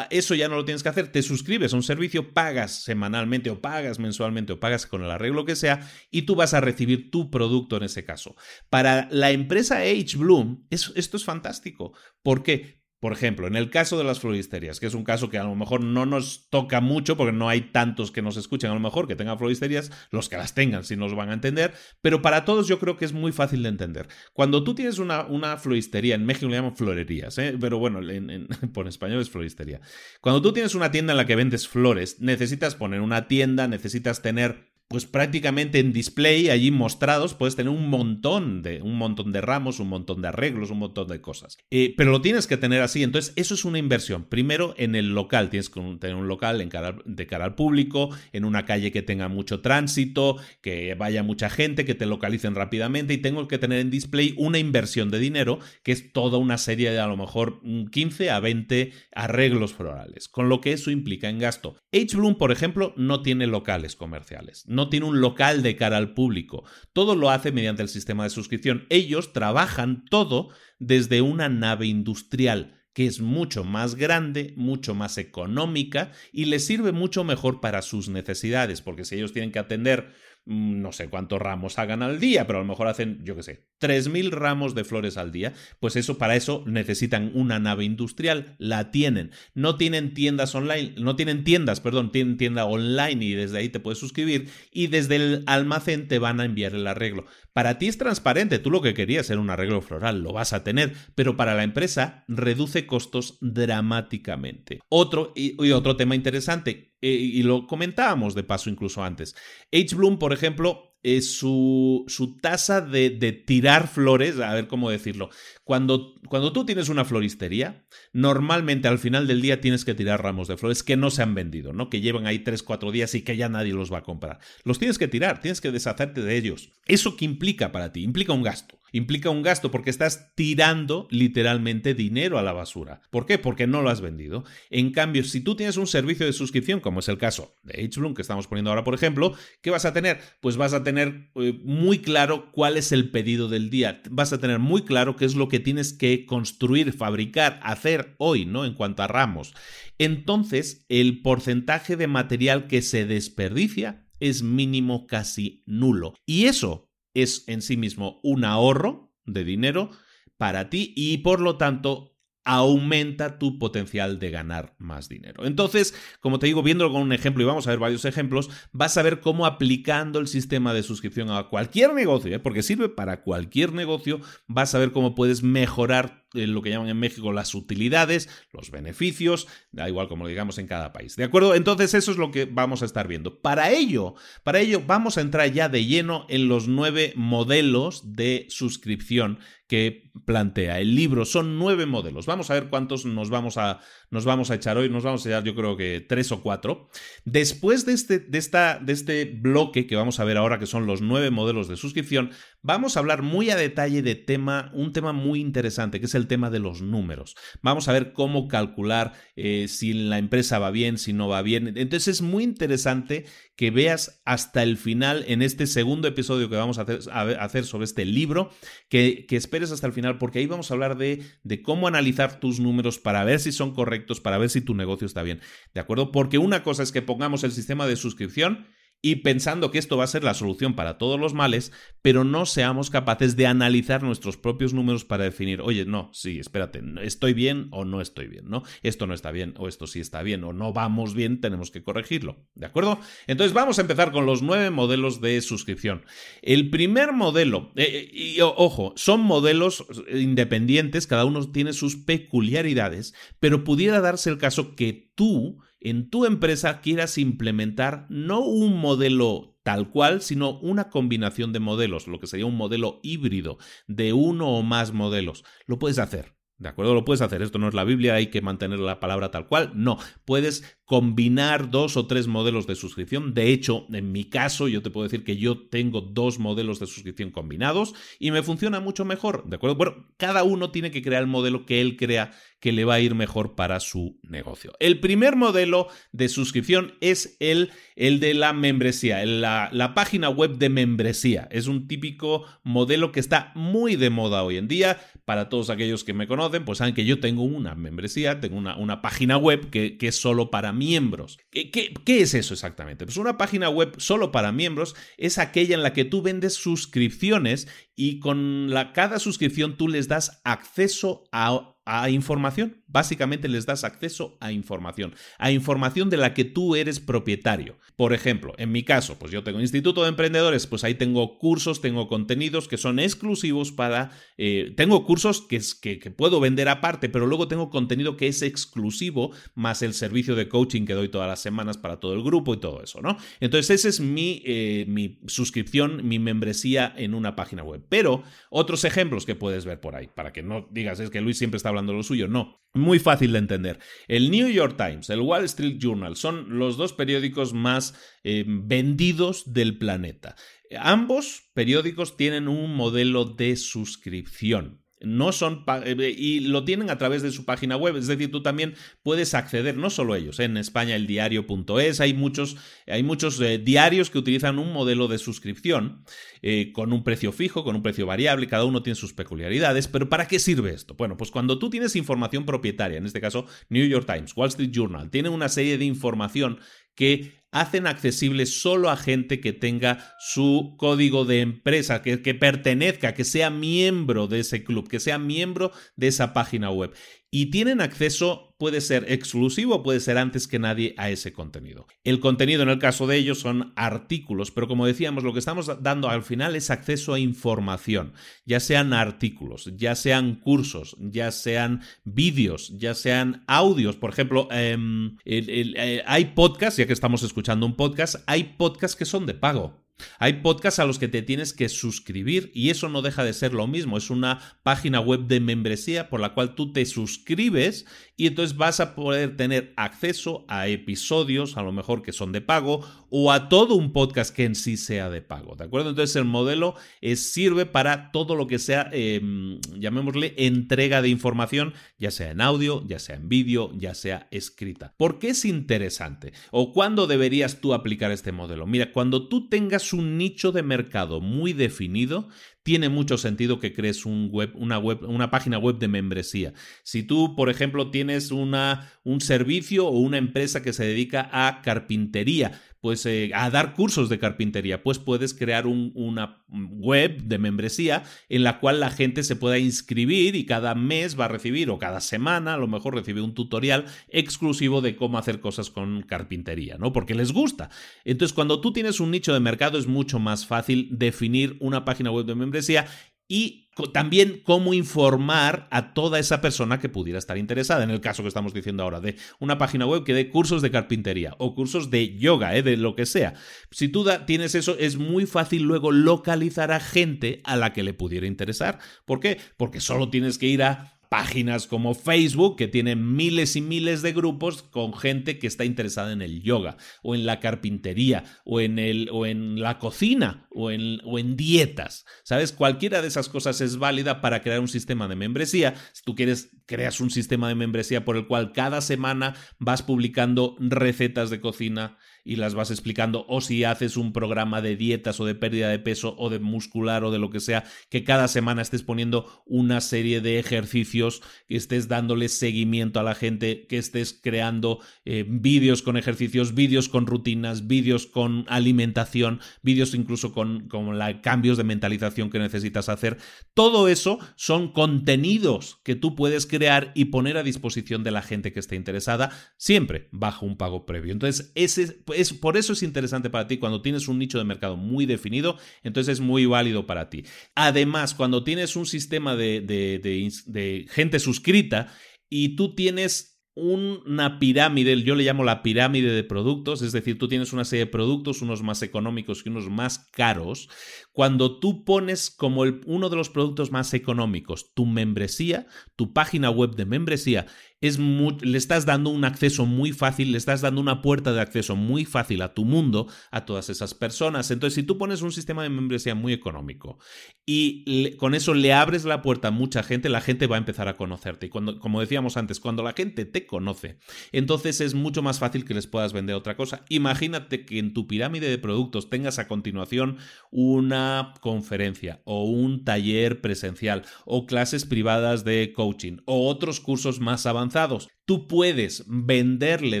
[0.10, 3.60] Eso ya no lo tienes que hacer, te suscribes a un servicio, pagas semanalmente o
[3.60, 7.30] pagas mensualmente o pagas con el arreglo que sea y tú vas a recibir tu
[7.30, 8.34] producto en ese caso.
[8.70, 11.92] Para la empresa H Bloom, esto es fantástico.
[12.22, 12.81] ¿Por qué?
[13.02, 15.56] Por ejemplo, en el caso de las floristerías, que es un caso que a lo
[15.56, 19.08] mejor no nos toca mucho porque no hay tantos que nos escuchen, a lo mejor
[19.08, 22.68] que tengan floristerías, los que las tengan si nos van a entender, pero para todos
[22.68, 24.06] yo creo que es muy fácil de entender.
[24.32, 27.56] Cuando tú tienes una, una floristería, en México le llaman florerías, ¿eh?
[27.60, 27.98] pero bueno,
[28.72, 29.80] por español es floristería.
[30.20, 34.22] Cuando tú tienes una tienda en la que vendes flores, necesitas poner una tienda, necesitas
[34.22, 39.40] tener pues prácticamente en display allí mostrados puedes tener un montón de un montón de
[39.40, 41.56] ramos, un montón de arreglos, un montón de cosas.
[41.70, 43.02] Eh, pero lo tienes que tener así.
[43.02, 44.24] Entonces eso es una inversión.
[44.24, 46.68] Primero en el local tienes que tener un local en
[47.06, 51.86] de cara al público, en una calle que tenga mucho tránsito, que vaya mucha gente,
[51.86, 55.92] que te localicen rápidamente y tengo que tener en display una inversión de dinero que
[55.92, 60.60] es toda una serie de a lo mejor 15 a 20 arreglos florales, con lo
[60.60, 61.76] que eso implica en gasto.
[61.94, 64.64] H Bloom, por ejemplo, no tiene locales comerciales.
[64.88, 66.64] Tiene un local de cara al público.
[66.92, 68.86] Todo lo hace mediante el sistema de suscripción.
[68.90, 76.12] Ellos trabajan todo desde una nave industrial que es mucho más grande, mucho más económica
[76.32, 80.12] y les sirve mucho mejor para sus necesidades, porque si ellos tienen que atender
[80.44, 83.68] no sé cuántos ramos hagan al día, pero a lo mejor hacen, yo qué sé,
[83.80, 88.90] 3.000 ramos de flores al día, pues eso para eso necesitan una nave industrial, la
[88.90, 89.30] tienen.
[89.54, 93.80] No tienen tiendas online, no tienen tiendas, perdón, tienen tienda online y desde ahí te
[93.80, 97.24] puedes suscribir y desde el almacén te van a enviar el arreglo.
[97.52, 100.64] Para ti es transparente, tú lo que querías era un arreglo floral, lo vas a
[100.64, 104.80] tener, pero para la empresa reduce costos dramáticamente.
[104.88, 109.34] Otro y, otro tema interesante, eh, y lo comentábamos de paso incluso antes.
[109.72, 109.94] H.
[109.94, 115.30] Bloom, por ejemplo, es su, su tasa de, de, tirar flores, a ver cómo decirlo.
[115.64, 120.46] Cuando, cuando tú tienes una floristería, normalmente al final del día tienes que tirar ramos
[120.48, 121.90] de flores que no se han vendido, ¿no?
[121.90, 124.38] Que llevan ahí 3, 4 días y que ya nadie los va a comprar.
[124.64, 126.70] Los tienes que tirar, tienes que deshacerte de ellos.
[126.86, 128.02] ¿Eso qué implica para ti?
[128.04, 133.00] Implica un gasto implica un gasto porque estás tirando literalmente dinero a la basura.
[133.10, 133.38] ¿Por qué?
[133.38, 134.44] Porque no lo has vendido.
[134.70, 138.14] En cambio, si tú tienes un servicio de suscripción, como es el caso de HBloom
[138.14, 140.20] que estamos poniendo ahora, por ejemplo, ¿qué vas a tener?
[140.40, 144.02] Pues vas a tener eh, muy claro cuál es el pedido del día.
[144.10, 148.44] Vas a tener muy claro qué es lo que tienes que construir, fabricar, hacer hoy,
[148.44, 148.64] ¿no?
[148.64, 149.54] En cuanto a ramos.
[149.98, 156.14] Entonces, el porcentaje de material que se desperdicia es mínimo casi nulo.
[156.26, 159.90] Y eso es en sí mismo un ahorro de dinero
[160.36, 162.12] para ti y por lo tanto
[162.44, 165.46] aumenta tu potencial de ganar más dinero.
[165.46, 168.96] Entonces, como te digo, viéndolo con un ejemplo, y vamos a ver varios ejemplos, vas
[168.96, 172.40] a ver cómo aplicando el sistema de suscripción a cualquier negocio, ¿eh?
[172.40, 176.88] porque sirve para cualquier negocio, vas a ver cómo puedes mejorar eh, lo que llaman
[176.88, 181.16] en México las utilidades, los beneficios, da igual como lo digamos en cada país.
[181.16, 181.54] ¿De acuerdo?
[181.54, 183.40] Entonces eso es lo que vamos a estar viendo.
[183.40, 188.46] Para ello, para ello vamos a entrar ya de lleno en los nueve modelos de
[188.48, 189.38] suscripción
[189.72, 191.24] que plantea el libro.
[191.24, 192.26] Son nueve modelos.
[192.26, 194.90] Vamos a ver cuántos nos vamos a, nos vamos a echar hoy.
[194.90, 196.90] Nos vamos a echar yo creo que tres o cuatro.
[197.24, 200.84] Después de este, de, esta, de este bloque que vamos a ver ahora, que son
[200.84, 205.14] los nueve modelos de suscripción, vamos a hablar muy a detalle de tema, un tema
[205.14, 207.36] muy interesante, que es el el tema de los números.
[207.60, 211.68] Vamos a ver cómo calcular eh, si la empresa va bien, si no va bien.
[211.76, 216.78] Entonces es muy interesante que veas hasta el final en este segundo episodio que vamos
[216.78, 218.50] a hacer, sobre este libro,
[218.88, 222.60] que, esperes hasta el final porque ahí vamos a hablar de, de cómo analizar tus
[222.60, 225.40] números para ver si son correctos, para ver si tu negocio está bien.
[225.74, 226.12] ¿De acuerdo?
[226.12, 228.66] Porque una cosa es que pongamos el sistema de suscripción
[229.02, 232.46] y pensando que esto va a ser la solución para todos los males, pero no
[232.46, 237.66] seamos capaces de analizar nuestros propios números para definir, oye, no, sí, espérate, estoy bien
[237.72, 238.62] o no estoy bien, ¿no?
[238.84, 241.82] Esto no está bien o esto sí está bien o no vamos bien, tenemos que
[241.82, 243.00] corregirlo, ¿de acuerdo?
[243.26, 246.04] Entonces vamos a empezar con los nueve modelos de suscripción.
[246.40, 249.84] El primer modelo, eh, eh, y ojo, son modelos
[250.14, 256.24] independientes, cada uno tiene sus peculiaridades, pero pudiera darse el caso que tú en tu
[256.24, 262.26] empresa quieras implementar no un modelo tal cual, sino una combinación de modelos, lo que
[262.26, 265.44] sería un modelo híbrido de uno o más modelos.
[265.66, 266.34] Lo puedes hacer.
[266.62, 266.94] ¿De acuerdo?
[266.94, 267.42] Lo puedes hacer.
[267.42, 269.72] Esto no es la Biblia, hay que mantener la palabra tal cual.
[269.74, 273.34] No, puedes combinar dos o tres modelos de suscripción.
[273.34, 276.86] De hecho, en mi caso, yo te puedo decir que yo tengo dos modelos de
[276.86, 279.44] suscripción combinados y me funciona mucho mejor.
[279.48, 279.74] ¿De acuerdo?
[279.74, 283.00] Bueno, cada uno tiene que crear el modelo que él crea que le va a
[283.00, 284.72] ir mejor para su negocio.
[284.78, 290.58] El primer modelo de suscripción es el, el de la membresía, la, la página web
[290.58, 291.48] de membresía.
[291.50, 295.00] Es un típico modelo que está muy de moda hoy en día.
[295.24, 298.76] Para todos aquellos que me conocen, pues saben que yo tengo una membresía, tengo una,
[298.76, 301.38] una página web que, que es solo para miembros.
[301.50, 303.04] ¿Qué, es eso exactamente?
[303.04, 307.68] Pues una página web solo para miembros es aquella en la que tú vendes suscripciones
[307.94, 312.82] y con la, cada suscripción tú les das acceso a a información.
[312.86, 317.78] Básicamente les das acceso a información, a información de la que tú eres propietario.
[317.96, 321.80] Por ejemplo, en mi caso, pues yo tengo Instituto de Emprendedores, pues ahí tengo cursos,
[321.80, 324.10] tengo contenidos que son exclusivos para...
[324.36, 329.32] Eh, tengo cursos que, que, puedo vender aparte, pero luego tengo contenido que es exclusivo,
[329.54, 332.60] más el servicio de coaching que doy todas las semanas para todo el grupo y
[332.60, 333.16] todo eso, ¿no?
[333.40, 337.82] Entonces esa es mi, eh, mi suscripción, mi membresía en una página web.
[337.88, 341.38] Pero otros ejemplos que puedes ver por ahí, para que no digas, es que Luis
[341.38, 342.28] siempre está hablando lo suyo.
[342.28, 343.78] No, muy fácil de entender.
[344.08, 349.52] El New York Times, el Wall Street Journal son los dos periódicos más eh, vendidos
[349.52, 350.36] del planeta.
[350.78, 357.22] Ambos periódicos tienen un modelo de suscripción no son eh, y lo tienen a través
[357.22, 360.96] de su página web, es decir, tú también puedes acceder, no solo ellos, en España
[360.96, 366.04] el diario.es, hay muchos, hay muchos eh, diarios que utilizan un modelo de suscripción
[366.42, 370.08] eh, con un precio fijo, con un precio variable, cada uno tiene sus peculiaridades, pero
[370.08, 370.94] ¿para qué sirve esto?
[370.94, 374.70] Bueno, pues cuando tú tienes información propietaria, en este caso New York Times, Wall Street
[374.72, 376.58] Journal, tiene una serie de información
[376.94, 383.24] que hacen accesible solo a gente que tenga su código de empresa, que, pertenezca, que
[383.24, 386.92] sea miembro de ese club, que sea miembro de esa página web
[387.34, 391.86] y tienen acceso, puede ser exclusivo, puede ser antes que nadie a ese contenido.
[392.04, 395.82] El contenido en el caso de ellos son artículos, pero como decíamos, lo que estamos
[395.82, 398.12] dando al final es acceso a información,
[398.44, 403.96] ya sean artículos, ya sean cursos, ya sean vídeos, ya sean audios.
[403.96, 409.04] Por ejemplo, em, eh, hay podcasts, ya que estamos escuchando un podcast, hay podcasts que
[409.04, 409.82] son de pago.
[410.18, 413.52] Hay podcasts a los que te tienes que suscribir y eso no deja de ser
[413.52, 413.96] lo mismo.
[413.96, 417.86] Es una página web de membresía por la cual tú te suscribes
[418.22, 422.40] y entonces vas a poder tener acceso a episodios, a lo mejor que son de
[422.40, 425.56] pago, o a todo un podcast que en sí sea de pago.
[425.56, 425.90] ¿De acuerdo?
[425.90, 426.76] Entonces el modelo
[427.16, 432.86] sirve para todo lo que sea, em, llamémosle, entrega de información, ya sea en audio,
[432.86, 434.94] ya sea en vídeo, ya sea escrita.
[434.96, 436.32] ¿Por qué es interesante?
[436.52, 438.68] ¿O cuándo deberías tú aplicar este modelo?
[438.68, 442.28] Mira, cuando tú tengas un nicho de mercado muy definido,
[442.62, 446.52] tiene mucho sentido que crees web, una, web, una página web de membresía.
[446.82, 451.62] Si tú, por ejemplo, tienes una, un servicio o una empresa que se dedica a
[451.62, 458.02] carpintería, pues eh, a dar cursos de carpintería, pues puedes crear una web de membresía
[458.28, 461.78] en la cual la gente se pueda inscribir y cada mes va a recibir o
[461.78, 466.76] cada semana a lo mejor recibe un tutorial exclusivo de cómo hacer cosas con carpintería,
[466.76, 466.92] ¿no?
[466.92, 467.70] Porque les gusta.
[468.04, 472.10] Entonces, cuando tú tienes un nicho de mercado es mucho más fácil definir una página
[472.10, 472.86] web de membresía
[473.28, 473.61] y
[473.92, 478.28] también cómo informar a toda esa persona que pudiera estar interesada, en el caso que
[478.28, 482.16] estamos diciendo ahora, de una página web que dé cursos de carpintería o cursos de
[482.18, 482.62] yoga, ¿eh?
[482.62, 483.34] de lo que sea.
[483.70, 487.94] Si tú tienes eso, es muy fácil luego localizar a gente a la que le
[487.94, 488.78] pudiera interesar.
[489.04, 489.38] ¿Por qué?
[489.56, 494.14] Porque solo tienes que ir a páginas como Facebook, que tienen miles y miles de
[494.14, 498.78] grupos con gente que está interesada en el yoga, o en la carpintería, o en,
[498.78, 502.04] el, o en la cocina, o en, o en dietas.
[502.24, 502.52] ¿Sabes?
[502.52, 505.74] Cualquiera de esas cosas es válida para crear un sistema de membresía.
[505.92, 510.56] Si tú quieres, creas un sistema de membresía por el cual cada semana vas publicando
[510.58, 515.24] recetas de cocina y las vas explicando, o si haces un programa de dietas o
[515.24, 518.62] de pérdida de peso o de muscular o de lo que sea, que cada semana
[518.62, 524.12] estés poniendo una serie de ejercicios, que estés dándole seguimiento a la gente, que estés
[524.12, 530.98] creando eh, vídeos con ejercicios, vídeos con rutinas, vídeos con alimentación, vídeos incluso con, con
[530.98, 533.18] la, cambios de mentalización que necesitas hacer.
[533.54, 538.52] Todo eso son contenidos que tú puedes crear y poner a disposición de la gente
[538.52, 541.12] que esté interesada, siempre bajo un pago previo.
[541.12, 541.94] Entonces, es,
[542.40, 546.14] por eso es interesante para ti cuando tienes un nicho de mercado muy definido, entonces
[546.14, 547.24] es muy válido para ti.
[547.54, 551.92] Además, cuando tienes un sistema de gente suscrita
[552.28, 557.28] y tú tienes una pirámide, yo le llamo la pirámide de productos, es decir, tú
[557.28, 560.68] tienes una serie de productos, unos más económicos y unos más caros.
[561.12, 566.50] Cuando tú pones como el, uno de los productos más económicos tu membresía, tu página
[566.50, 567.46] web de membresía,
[567.82, 571.74] es le estás dando un acceso muy fácil, le estás dando una puerta de acceso
[571.74, 574.52] muy fácil a tu mundo, a todas esas personas.
[574.52, 576.98] Entonces, si tú pones un sistema de membresía muy económico
[577.44, 580.86] y con eso le abres la puerta a mucha gente, la gente va a empezar
[580.86, 581.46] a conocerte.
[581.46, 583.98] Y cuando, como decíamos antes, cuando la gente te conoce,
[584.30, 586.84] entonces es mucho más fácil que les puedas vender otra cosa.
[586.88, 590.18] Imagínate que en tu pirámide de productos tengas a continuación
[590.52, 597.44] una conferencia o un taller presencial o clases privadas de coaching o otros cursos más
[597.44, 598.08] avanzados avanzados.
[598.24, 600.00] Tú puedes venderle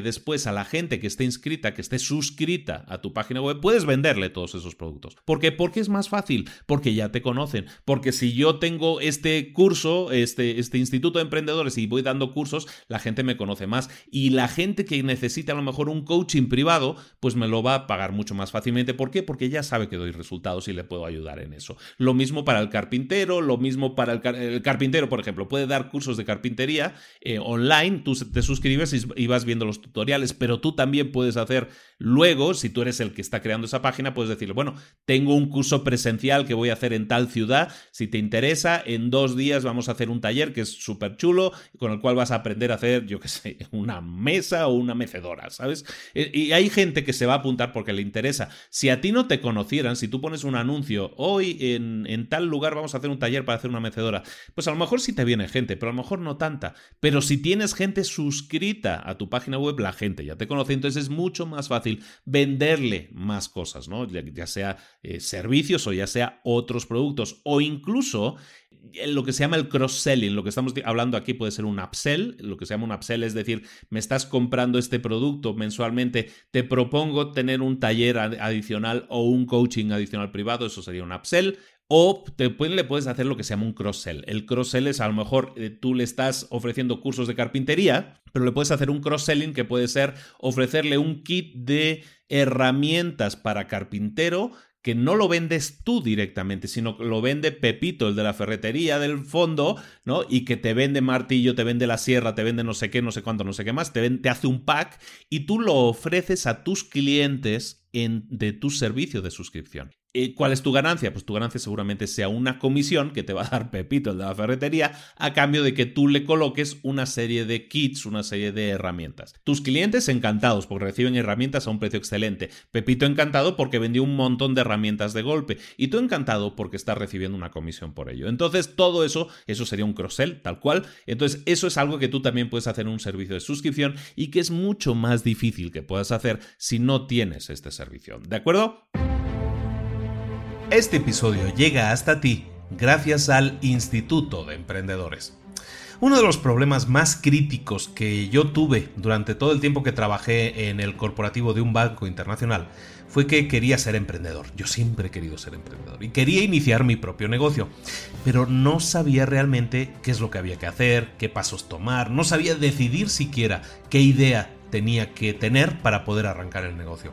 [0.00, 3.84] después a la gente que esté inscrita, que esté suscrita a tu página web, puedes
[3.84, 5.16] venderle todos esos productos.
[5.24, 5.50] ¿Por qué?
[5.50, 7.66] Porque es más fácil, porque ya te conocen.
[7.84, 12.68] Porque si yo tengo este curso, este, este instituto de emprendedores y voy dando cursos,
[12.86, 13.90] la gente me conoce más.
[14.08, 17.74] Y la gente que necesita a lo mejor un coaching privado, pues me lo va
[17.74, 18.94] a pagar mucho más fácilmente.
[18.94, 19.24] ¿Por qué?
[19.24, 21.76] Porque ya sabe que doy resultados y le puedo ayudar en eso.
[21.98, 26.16] Lo mismo para el carpintero, lo mismo para el, carpintero, por ejemplo, puede dar cursos
[26.16, 31.12] de carpintería eh, online, tú te suscribes y vas viendo los tutoriales, pero tú también
[31.12, 31.68] puedes hacer
[31.98, 35.48] luego, si tú eres el que está creando esa página, puedes decirle, bueno, tengo un
[35.48, 39.64] curso presencial que voy a hacer en tal ciudad, si te interesa, en dos días
[39.64, 42.72] vamos a hacer un taller que es súper chulo, con el cual vas a aprender
[42.72, 45.84] a hacer, yo qué sé, una mesa o una mecedora, ¿sabes?
[46.14, 48.50] Eh, y hay gente que se va a apuntar porque le interesa.
[48.70, 52.46] Si a ti no te conocieran, si tú pones un anuncio, hoy en, en tal
[52.46, 54.22] lugar vamos a hacer un taller para hacer una mecedora,
[54.54, 56.74] pues a lo mejor sí te viene gente, pero a lo mejor no tanta.
[57.00, 61.04] Pero si tienes gente suscrita a tu página web, la gente ya te conoce, entonces
[61.04, 64.06] es mucho más fácil venderle más cosas, ¿no?
[64.06, 68.36] Ya, sea eh, servicios o ya sea otros productos o incluso
[68.94, 71.78] eh, lo que se llama el cross-selling, lo que estamos hablando aquí puede ser un
[71.78, 76.30] upsell, lo que se llama un upsell es decir, me estás comprando este producto mensualmente,
[76.50, 81.58] te propongo tener un taller adicional o un coaching adicional privado, eso sería un upsell.
[81.94, 84.24] O te, le puedes hacer lo que se llama un cross-sell.
[84.26, 88.46] El cross-sell es a lo mejor eh, tú le estás ofreciendo cursos de carpintería, pero
[88.46, 94.52] le puedes hacer un cross-selling que puede ser ofrecerle un kit de herramientas para carpintero
[94.80, 98.98] que no lo vendes tú directamente, sino que lo vende Pepito, el de la ferretería
[98.98, 99.76] del fondo,
[100.06, 100.22] ¿no?
[100.26, 103.12] Y que te vende martillo, te vende la sierra, te vende no sé qué, no
[103.12, 106.46] sé cuánto, no sé qué más, te, te hace un pack y tú lo ofreces
[106.46, 109.90] a tus clientes en, de tu servicio de suscripción.
[110.14, 111.10] Eh, ¿Cuál es tu ganancia?
[111.12, 114.24] Pues tu ganancia seguramente sea una comisión que te va a dar Pepito, el de
[114.24, 118.52] la ferretería, a cambio de que tú le coloques una serie de kits, una serie
[118.52, 119.34] de herramientas.
[119.42, 122.50] Tus clientes encantados porque reciben herramientas a un precio excelente.
[122.72, 125.56] Pepito encantado porque vendió un montón de herramientas de golpe.
[125.78, 128.28] Y tú encantado porque estás recibiendo una comisión por ello.
[128.28, 130.84] Entonces, todo eso, eso sería un cross-sell, tal cual.
[131.06, 134.30] Entonces, eso es algo que tú también puedes hacer en un servicio de suscripción y
[134.30, 138.20] que es mucho más difícil que puedas hacer si no tienes este servicio.
[138.28, 138.88] ¿De acuerdo?
[140.72, 145.36] Este episodio llega hasta ti gracias al Instituto de Emprendedores.
[146.00, 150.70] Uno de los problemas más críticos que yo tuve durante todo el tiempo que trabajé
[150.70, 152.68] en el corporativo de un banco internacional
[153.06, 154.46] fue que quería ser emprendedor.
[154.56, 157.68] Yo siempre he querido ser emprendedor y quería iniciar mi propio negocio,
[158.24, 162.24] pero no sabía realmente qué es lo que había que hacer, qué pasos tomar, no
[162.24, 163.60] sabía decidir siquiera
[163.90, 167.12] qué idea tenía que tener para poder arrancar el negocio.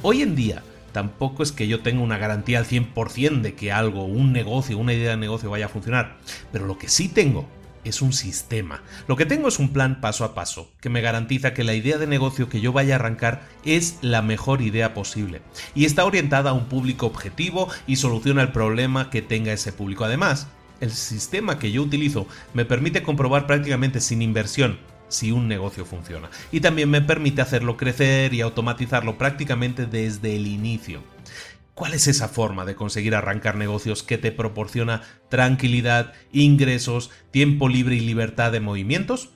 [0.00, 0.62] Hoy en día,
[0.96, 4.94] tampoco es que yo tenga una garantía al 100% de que algo, un negocio, una
[4.94, 6.16] idea de negocio vaya a funcionar,
[6.52, 7.46] pero lo que sí tengo
[7.84, 8.82] es un sistema.
[9.06, 11.98] Lo que tengo es un plan paso a paso, que me garantiza que la idea
[11.98, 15.42] de negocio que yo vaya a arrancar es la mejor idea posible,
[15.74, 20.06] y está orientada a un público objetivo y soluciona el problema que tenga ese público.
[20.06, 20.48] Además,
[20.80, 24.78] el sistema que yo utilizo me permite comprobar prácticamente sin inversión
[25.08, 26.30] si un negocio funciona.
[26.52, 31.02] Y también me permite hacerlo crecer y automatizarlo prácticamente desde el inicio.
[31.74, 37.96] ¿Cuál es esa forma de conseguir arrancar negocios que te proporciona tranquilidad, ingresos, tiempo libre
[37.96, 39.30] y libertad de movimientos?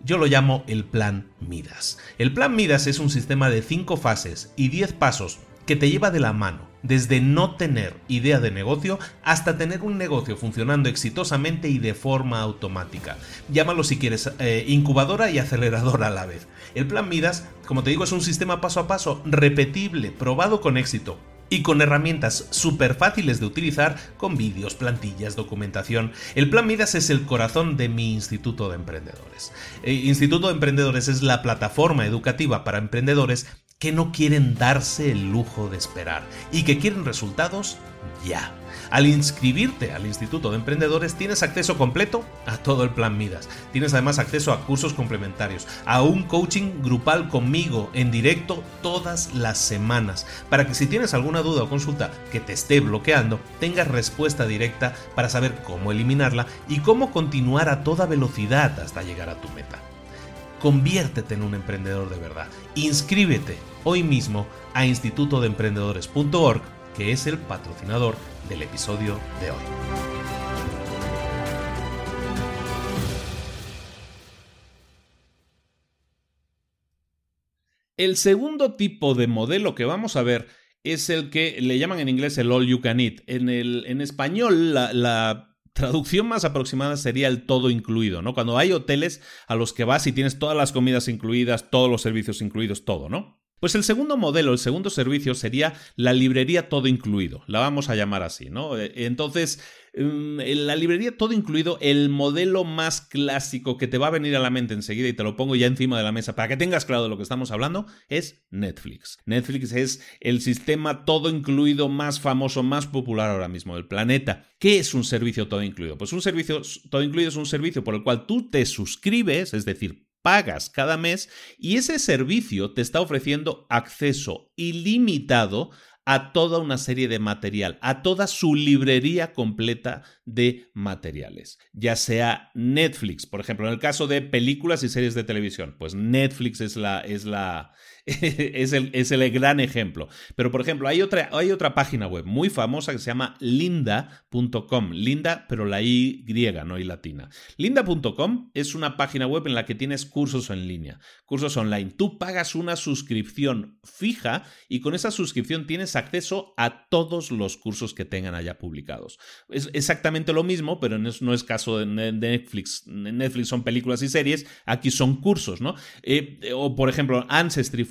[0.00, 1.98] Yo lo llamo el plan Midas.
[2.18, 6.10] El plan Midas es un sistema de 5 fases y 10 pasos que te lleva
[6.10, 11.68] de la mano, desde no tener idea de negocio hasta tener un negocio funcionando exitosamente
[11.68, 13.16] y de forma automática.
[13.48, 16.46] Llámalo si quieres eh, incubadora y aceleradora a la vez.
[16.76, 20.76] El plan Midas, como te digo, es un sistema paso a paso, repetible, probado con
[20.76, 21.18] éxito,
[21.50, 26.12] y con herramientas súper fáciles de utilizar con vídeos, plantillas, documentación.
[26.34, 29.52] El Plan Midas es el corazón de mi Instituto de Emprendedores.
[29.82, 33.46] Eh, Instituto de Emprendedores es la plataforma educativa para emprendedores
[33.84, 37.76] que no quieren darse el lujo de esperar y que quieren resultados
[38.24, 38.54] ya.
[38.88, 43.46] Al inscribirte al Instituto de Emprendedores tienes acceso completo a todo el plan Midas.
[43.74, 49.58] Tienes además acceso a cursos complementarios, a un coaching grupal conmigo en directo todas las
[49.58, 54.46] semanas, para que si tienes alguna duda o consulta que te esté bloqueando, tengas respuesta
[54.46, 59.50] directa para saber cómo eliminarla y cómo continuar a toda velocidad hasta llegar a tu
[59.50, 59.93] meta.
[60.64, 62.48] Conviértete en un emprendedor de verdad.
[62.74, 66.62] Inscríbete hoy mismo a institutodeemprendedores.org,
[66.96, 68.16] que es el patrocinador
[68.48, 69.58] del episodio de hoy.
[77.98, 80.48] El segundo tipo de modelo que vamos a ver
[80.82, 83.20] es el que le llaman en inglés el all you can eat.
[83.26, 88.32] En, el, en español, la, la traducción más aproximada sería el todo incluido, ¿no?
[88.32, 92.00] Cuando hay hoteles a los que vas y tienes todas las comidas incluidas, todos los
[92.00, 93.42] servicios incluidos, todo, ¿no?
[93.60, 97.96] Pues el segundo modelo, el segundo servicio sería la librería todo incluido, la vamos a
[97.96, 98.78] llamar así, ¿no?
[98.78, 99.60] Eh, entonces,
[99.96, 104.40] mm, la librería todo incluido, el modelo más clásico que te va a venir a
[104.40, 106.84] la mente enseguida y te lo pongo ya encima de la mesa para que tengas
[106.84, 109.18] claro de lo que estamos hablando, es Netflix.
[109.26, 114.48] Netflix es el sistema todo incluido más famoso, más popular ahora mismo del planeta.
[114.58, 115.98] ¿Qué es un servicio todo incluido?
[115.98, 119.64] Pues un servicio todo incluido es un servicio por el cual tú te suscribes, es
[119.64, 121.28] decir, pagas cada mes
[121.58, 125.70] y ese servicio te está ofreciendo acceso ilimitado
[126.04, 132.50] a toda una serie de material, a toda su librería completa de materiales, ya sea
[132.54, 136.76] Netflix, por ejemplo, en el caso de películas y series de televisión, pues Netflix es
[136.76, 137.72] la, es la,
[138.06, 140.08] es, el, es el gran ejemplo.
[140.36, 144.90] Pero, por ejemplo, hay otra, hay otra página web muy famosa que se llama linda.com.
[144.92, 147.30] Linda, pero la I griega, no I latina.
[147.56, 151.92] Linda.com es una página web en la que tienes cursos en línea, cursos online.
[151.92, 157.94] Tú pagas una suscripción fija y con esa suscripción tienes acceso a todos los cursos
[157.94, 159.18] que tengan allá publicados.
[159.48, 162.86] Es exactamente lo mismo, pero no es caso de Netflix.
[162.86, 165.74] Netflix son películas y series, aquí son cursos, ¿no?
[166.02, 167.84] Eh, o, por ejemplo, Ancestry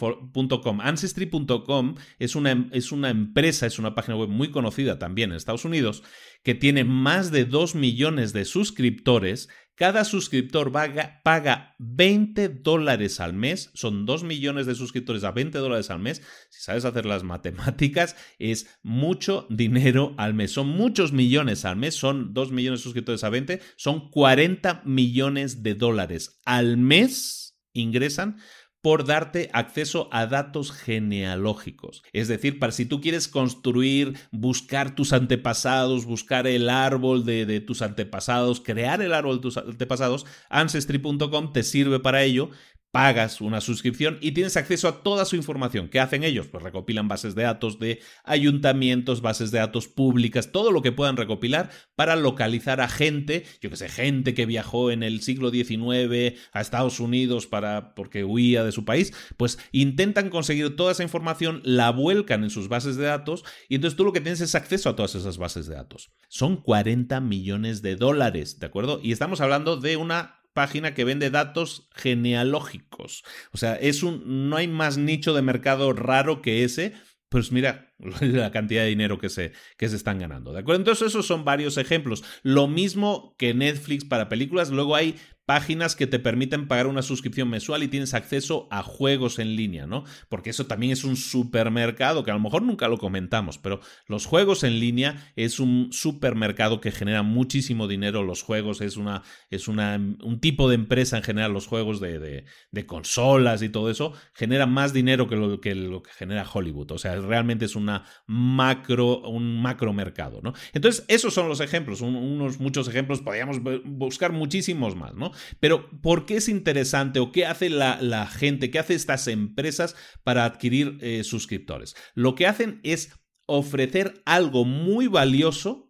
[0.81, 5.65] Ancestry.com es una, es una empresa, es una página web muy conocida también en Estados
[5.65, 6.03] Unidos,
[6.43, 9.49] que tiene más de 2 millones de suscriptores.
[9.75, 13.71] Cada suscriptor paga 20 dólares al mes.
[13.73, 16.21] Son 2 millones de suscriptores a 20 dólares al mes.
[16.51, 20.51] Si sabes hacer las matemáticas, es mucho dinero al mes.
[20.51, 21.95] Son muchos millones al mes.
[21.95, 23.61] Son 2 millones de suscriptores a 20.
[23.75, 27.43] Son 40 millones de dólares al mes
[27.73, 28.37] ingresan
[28.83, 32.03] por darte acceso a datos genealógicos.
[32.11, 37.61] Es decir, para si tú quieres construir, buscar tus antepasados, buscar el árbol de, de
[37.61, 42.49] tus antepasados, crear el árbol de tus antepasados, ancestry.com te sirve para ello
[42.93, 45.89] pagas una suscripción y tienes acceso a toda su información.
[45.89, 46.45] ¿Qué hacen ellos?
[46.45, 51.17] Pues recopilan bases de datos de ayuntamientos, bases de datos públicas, todo lo que puedan
[51.17, 56.39] recopilar para localizar a gente, yo que sé, gente que viajó en el siglo XIX
[56.51, 61.63] a Estados Unidos para porque huía de su país, pues intentan conseguir toda esa información,
[61.65, 64.89] la vuelcan en sus bases de datos y entonces tú lo que tienes es acceso
[64.89, 66.11] a todas esas bases de datos.
[66.27, 68.99] Son 40 millones de dólares, ¿de acuerdo?
[69.01, 73.23] Y estamos hablando de una página que vende datos genealógicos.
[73.51, 76.93] O sea, es un, no hay más nicho de mercado raro que ese.
[77.29, 80.53] Pues mira la cantidad de dinero que se, que se están ganando.
[80.53, 80.81] ¿De acuerdo?
[80.81, 82.23] Entonces, esos son varios ejemplos.
[82.43, 84.69] Lo mismo que Netflix para películas.
[84.69, 85.15] Luego hay
[85.45, 89.85] páginas que te permiten pagar una suscripción mensual y tienes acceso a juegos en línea,
[89.85, 90.05] ¿no?
[90.29, 94.25] Porque eso también es un supermercado que a lo mejor nunca lo comentamos, pero los
[94.25, 98.23] juegos en línea es un supermercado que genera muchísimo dinero.
[98.23, 102.45] Los juegos es una es una un tipo de empresa en general, los juegos de,
[102.71, 106.91] de, consolas y todo eso genera más dinero que lo que lo que genera Hollywood.
[106.91, 110.53] O sea, realmente es una macro un macro mercado, ¿no?
[110.71, 113.21] Entonces esos son los ejemplos, unos muchos ejemplos.
[113.21, 115.32] Podríamos buscar muchísimos más, ¿no?
[115.59, 120.45] Pero, ¿por qué es interesante o qué hace la, gente, qué hace estas empresas para
[120.45, 121.95] adquirir eh, suscriptores?
[122.13, 123.11] Lo que hacen es
[123.45, 125.82] ofrecer algo muy valioso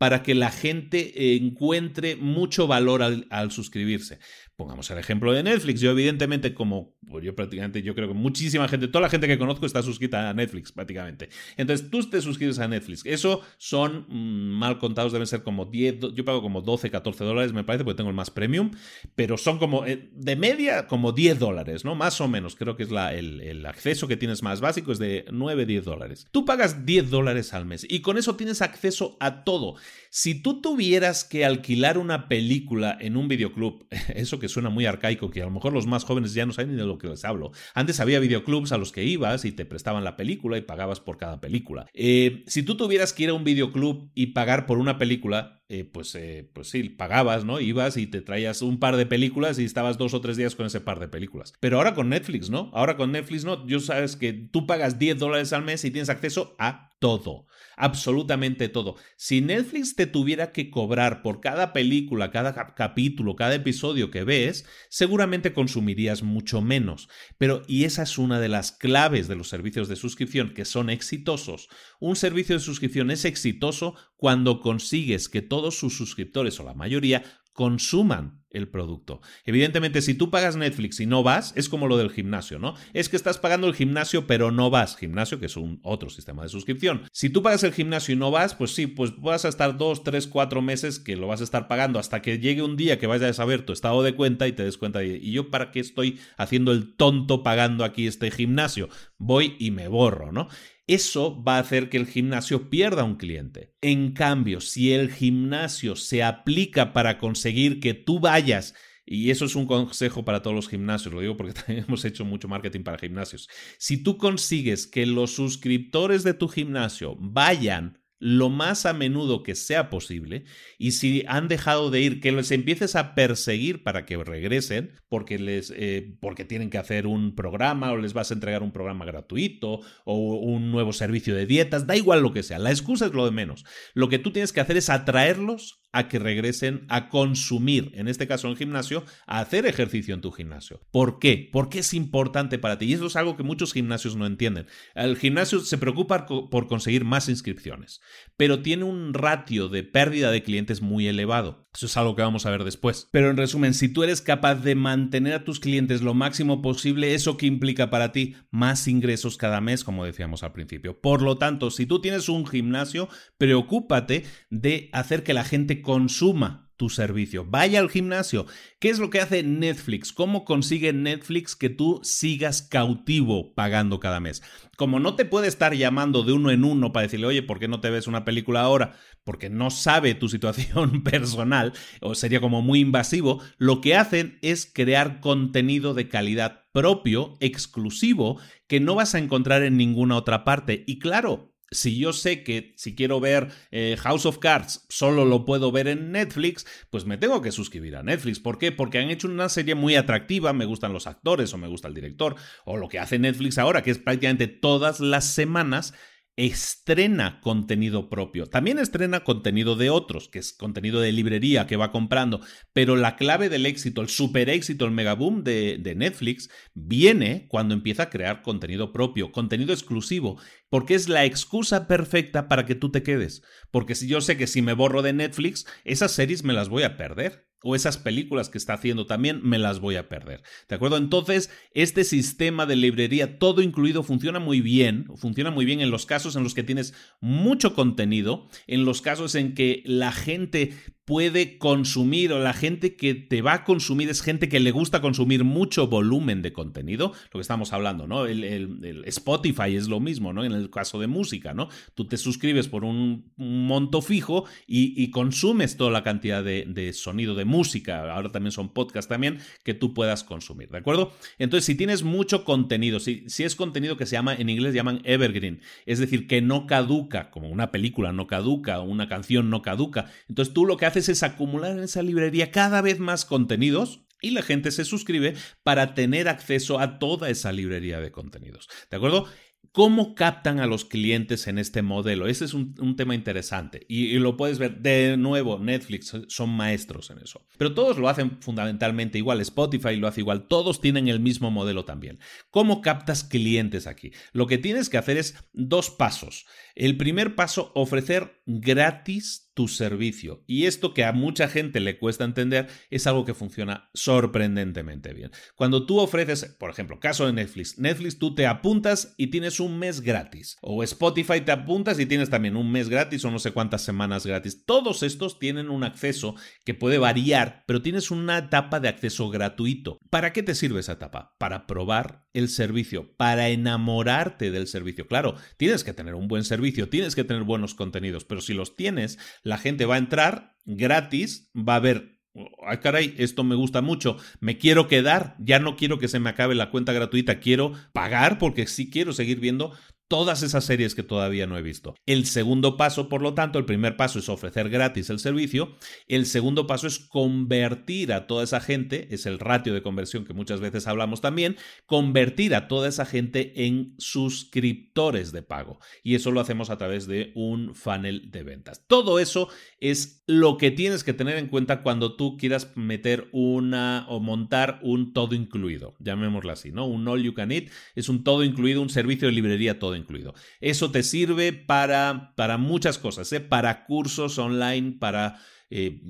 [0.00, 4.18] para que la gente encuentre mucho valor al, suscribirse.
[4.56, 5.82] Pongamos el ejemplo de Netflix.
[5.82, 9.36] Yo, evidentemente, como pues yo prácticamente, yo creo que muchísima gente, toda la gente que
[9.36, 11.28] conozco está suscrita a Netflix, prácticamente.
[11.56, 13.02] Entonces, tú te suscribes a Netflix.
[13.04, 17.52] Eso son, mm, mal contados, deben ser como 10, yo pago como 12, 14 dólares,
[17.52, 18.70] me parece, porque tengo el más premium,
[19.16, 21.94] pero son como, eh, de media, como 10 dólares, ¿no?
[21.94, 25.26] Más o menos, creo que es el, el acceso que tienes más básico, es de
[25.30, 26.26] 9, 10 dólares.
[26.30, 29.76] Tú pagas 10 dólares al mes y con eso tienes acceso a todo.
[30.10, 35.30] Si tú tuvieras que alquilar una película en un videoclub, eso que suena muy arcaico,
[35.30, 37.24] que a lo mejor los más jóvenes ya no saben ni de lo que les
[37.24, 37.52] hablo.
[37.74, 41.16] Antes había videoclubs a los que ibas y te prestaban la película y pagabas por
[41.16, 41.86] cada película.
[41.94, 45.84] Eh, si tú tuvieras que ir a un videoclub y pagar por una película, eh,
[45.84, 47.60] pues, eh, pues sí, pagabas, ¿no?
[47.60, 50.66] Ibas y te traías un par de películas y estabas dos o tres días con
[50.66, 51.52] ese par de películas.
[51.60, 52.70] Pero ahora con Netflix, ¿no?
[52.74, 53.64] Ahora con Netflix, ¿no?
[53.68, 57.46] Yo sabes que tú pagas 10 dólares al mes y tienes acceso a todo
[57.80, 58.96] absolutamente todo.
[59.16, 64.66] Si Netflix te tuviera que cobrar por cada película, cada capítulo, cada episodio que ves,
[64.90, 67.08] seguramente consumirías mucho menos.
[67.38, 70.90] Pero, y esa es una de las claves de los servicios de suscripción que son
[70.90, 71.68] exitosos.
[72.00, 77.24] Un servicio de suscripción es exitoso cuando consigues que todos sus suscriptores o la mayoría
[77.52, 79.20] consuman el producto.
[79.44, 82.74] Evidentemente, si tú pagas Netflix y no vas, es como lo del gimnasio, ¿no?
[82.92, 84.96] Es que estás pagando el gimnasio pero no vas.
[84.96, 87.02] Gimnasio, que es un otro sistema de suscripción.
[87.12, 90.04] Si tú pagas el gimnasio y no vas, pues sí, pues vas a estar dos,
[90.04, 93.06] tres, cuatro meses que lo vas a estar pagando hasta que llegue un día que
[93.06, 95.70] vayas a ver tu estado de cuenta y te des cuenta de, ¿y yo para
[95.70, 98.88] qué estoy haciendo el tonto pagando aquí este gimnasio?
[99.18, 100.48] Voy y me borro, ¿no?
[100.94, 103.74] Eso va a hacer que el gimnasio pierda un cliente.
[103.80, 108.74] En cambio, si el gimnasio se aplica para conseguir que tú vayas
[109.06, 112.24] y eso es un consejo para todos los gimnasios, lo digo porque también hemos hecho
[112.24, 113.48] mucho marketing para gimnasios.
[113.78, 119.54] Si tú consigues que los suscriptores de tu gimnasio vayan lo más a menudo que
[119.54, 120.44] sea posible
[120.78, 125.38] y si han dejado de ir, que les empieces a perseguir para que regresen porque,
[125.38, 129.06] les, eh, porque tienen que hacer un programa o les vas a entregar un programa
[129.06, 133.12] gratuito o un nuevo servicio de dietas, da igual lo que sea, la excusa es
[133.14, 133.64] lo de menos.
[133.94, 138.26] Lo que tú tienes que hacer es atraerlos a que regresen a consumir, en este
[138.26, 140.80] caso en gimnasio, a hacer ejercicio en tu gimnasio.
[140.90, 141.48] ¿Por qué?
[141.52, 142.86] Porque es importante para ti.
[142.86, 144.66] Y eso es algo que muchos gimnasios no entienden.
[144.94, 148.00] El gimnasio se preocupa por conseguir más inscripciones,
[148.36, 151.68] pero tiene un ratio de pérdida de clientes muy elevado.
[151.72, 153.08] Eso es algo que vamos a ver después.
[153.12, 157.14] Pero en resumen, si tú eres capaz de mantener a tus clientes lo máximo posible,
[157.14, 158.34] ¿eso que implica para ti?
[158.50, 161.00] Más ingresos cada mes, como decíamos al principio.
[161.00, 166.70] Por lo tanto, si tú tienes un gimnasio, preocúpate de hacer que la gente consuma
[166.80, 167.44] tu servicio.
[167.44, 168.46] Vaya al gimnasio.
[168.78, 170.14] ¿Qué es lo que hace Netflix?
[170.14, 174.42] ¿Cómo consigue Netflix que tú sigas cautivo pagando cada mes?
[174.78, 177.68] Como no te puede estar llamando de uno en uno para decirle, oye, ¿por qué
[177.68, 178.96] no te ves una película ahora?
[179.24, 184.64] Porque no sabe tu situación personal, o sería como muy invasivo, lo que hacen es
[184.64, 190.84] crear contenido de calidad propio, exclusivo, que no vas a encontrar en ninguna otra parte.
[190.86, 195.44] Y claro, si yo sé que si quiero ver eh, House of Cards solo lo
[195.44, 198.40] puedo ver en Netflix, pues me tengo que suscribir a Netflix.
[198.40, 198.72] ¿Por qué?
[198.72, 201.94] Porque han hecho una serie muy atractiva, me gustan los actores o me gusta el
[201.94, 205.94] director, o lo que hace Netflix ahora, que es prácticamente todas las semanas
[206.46, 208.46] estrena contenido propio.
[208.46, 212.40] También estrena contenido de otros, que es contenido de librería que va comprando.
[212.72, 217.74] Pero la clave del éxito, el super éxito, el megaboom de, de Netflix viene cuando
[217.74, 222.90] empieza a crear contenido propio, contenido exclusivo, porque es la excusa perfecta para que tú
[222.90, 223.42] te quedes.
[223.70, 226.84] Porque si yo sé que si me borro de Netflix, esas series me las voy
[226.84, 230.42] a perder o esas películas que está haciendo también me las voy a perder.
[230.68, 230.96] ¿De acuerdo?
[230.96, 236.06] Entonces, este sistema de librería todo incluido funciona muy bien, funciona muy bien en los
[236.06, 240.74] casos en los que tienes mucho contenido, en los casos en que la gente
[241.10, 245.00] puede consumir o la gente que te va a consumir es gente que le gusta
[245.00, 248.26] consumir mucho volumen de contenido, lo que estamos hablando, ¿no?
[248.26, 250.44] El, Spotify es lo mismo, ¿no?
[250.44, 251.68] En el caso de música, ¿no?
[251.96, 257.44] Tú te suscribes por un, monto fijo y, consumes toda la cantidad de, sonido de
[257.44, 261.12] música, ahora también son podcasts también, que tú puedas consumir, ¿de acuerdo?
[261.40, 265.00] Entonces, si tienes mucho contenido, si, si es contenido que se llama, en inglés llaman
[265.02, 270.12] evergreen, es decir, que no caduca, como una película no caduca, una canción no caduca,
[270.28, 274.30] entonces tú lo que haces es acumular en esa librería cada vez más contenidos y
[274.30, 278.68] la gente se suscribe para tener acceso a toda esa librería de contenidos.
[278.90, 279.26] ¿De acuerdo?
[279.72, 282.26] ¿Cómo captan a los clientes en este modelo?
[282.26, 287.18] Ese es un, tema interesante y, lo puedes ver de nuevo, Netflix son maestros en
[287.18, 287.46] eso.
[287.56, 291.84] Pero todos lo hacen fundamentalmente igual, Spotify lo hace igual, todos tienen el mismo modelo
[291.84, 292.18] también.
[292.50, 294.10] ¿Cómo captas clientes aquí?
[294.32, 296.46] Lo que tienes que hacer es dos pasos.
[296.74, 300.42] El primer paso, ofrecer gratis tu servicio.
[300.46, 305.30] Y esto que a mucha gente le cuesta entender es algo que funciona sorprendentemente bien.
[305.54, 309.78] Cuando tú ofreces, por ejemplo, caso de Netflix, Netflix tú te apuntas y tienes un
[309.78, 310.56] mes gratis.
[310.62, 314.24] O Spotify te apuntas y tienes también un mes gratis o no sé cuántas semanas
[314.24, 314.64] gratis.
[314.64, 319.98] Todos estos tienen un acceso que puede variar, pero tienes una etapa de acceso gratuito.
[320.10, 321.34] ¿Para qué te sirve esa etapa?
[321.38, 325.06] Para probar el servicio, para enamorarte del servicio.
[325.06, 328.76] Claro, tienes que tener un buen servicio, tienes que tener buenos contenidos, pero si los
[328.76, 332.20] tienes, la gente va a entrar gratis, va a ver
[332.66, 336.30] ay caray, esto me gusta mucho, me quiero quedar, ya no quiero que se me
[336.30, 339.76] acabe la cuenta gratuita, quiero pagar porque sí quiero seguir viendo
[340.10, 341.94] todas esas series que todavía no he visto.
[342.04, 345.76] El segundo paso, por lo tanto, el primer paso es ofrecer gratis el servicio,
[346.08, 350.34] el segundo paso es convertir a toda esa gente, es el ratio de conversión que
[350.34, 351.56] muchas veces hablamos también,
[351.86, 355.78] convertir a toda esa gente en suscriptores de pago.
[356.02, 358.84] Y eso lo hacemos a través de un funnel de ventas.
[358.88, 359.48] Todo eso
[359.78, 364.80] es lo que tienes que tener en cuenta cuando tú quieras meter una o montar
[364.82, 366.86] un todo incluido, llamémoslo así, ¿no?
[366.86, 370.34] Un all you can eat es un todo incluido, un servicio de librería todo incluido.
[370.60, 373.40] Eso te sirve para, para muchas cosas, ¿eh?
[373.40, 375.38] para cursos online, para
[375.70, 376.00] eh,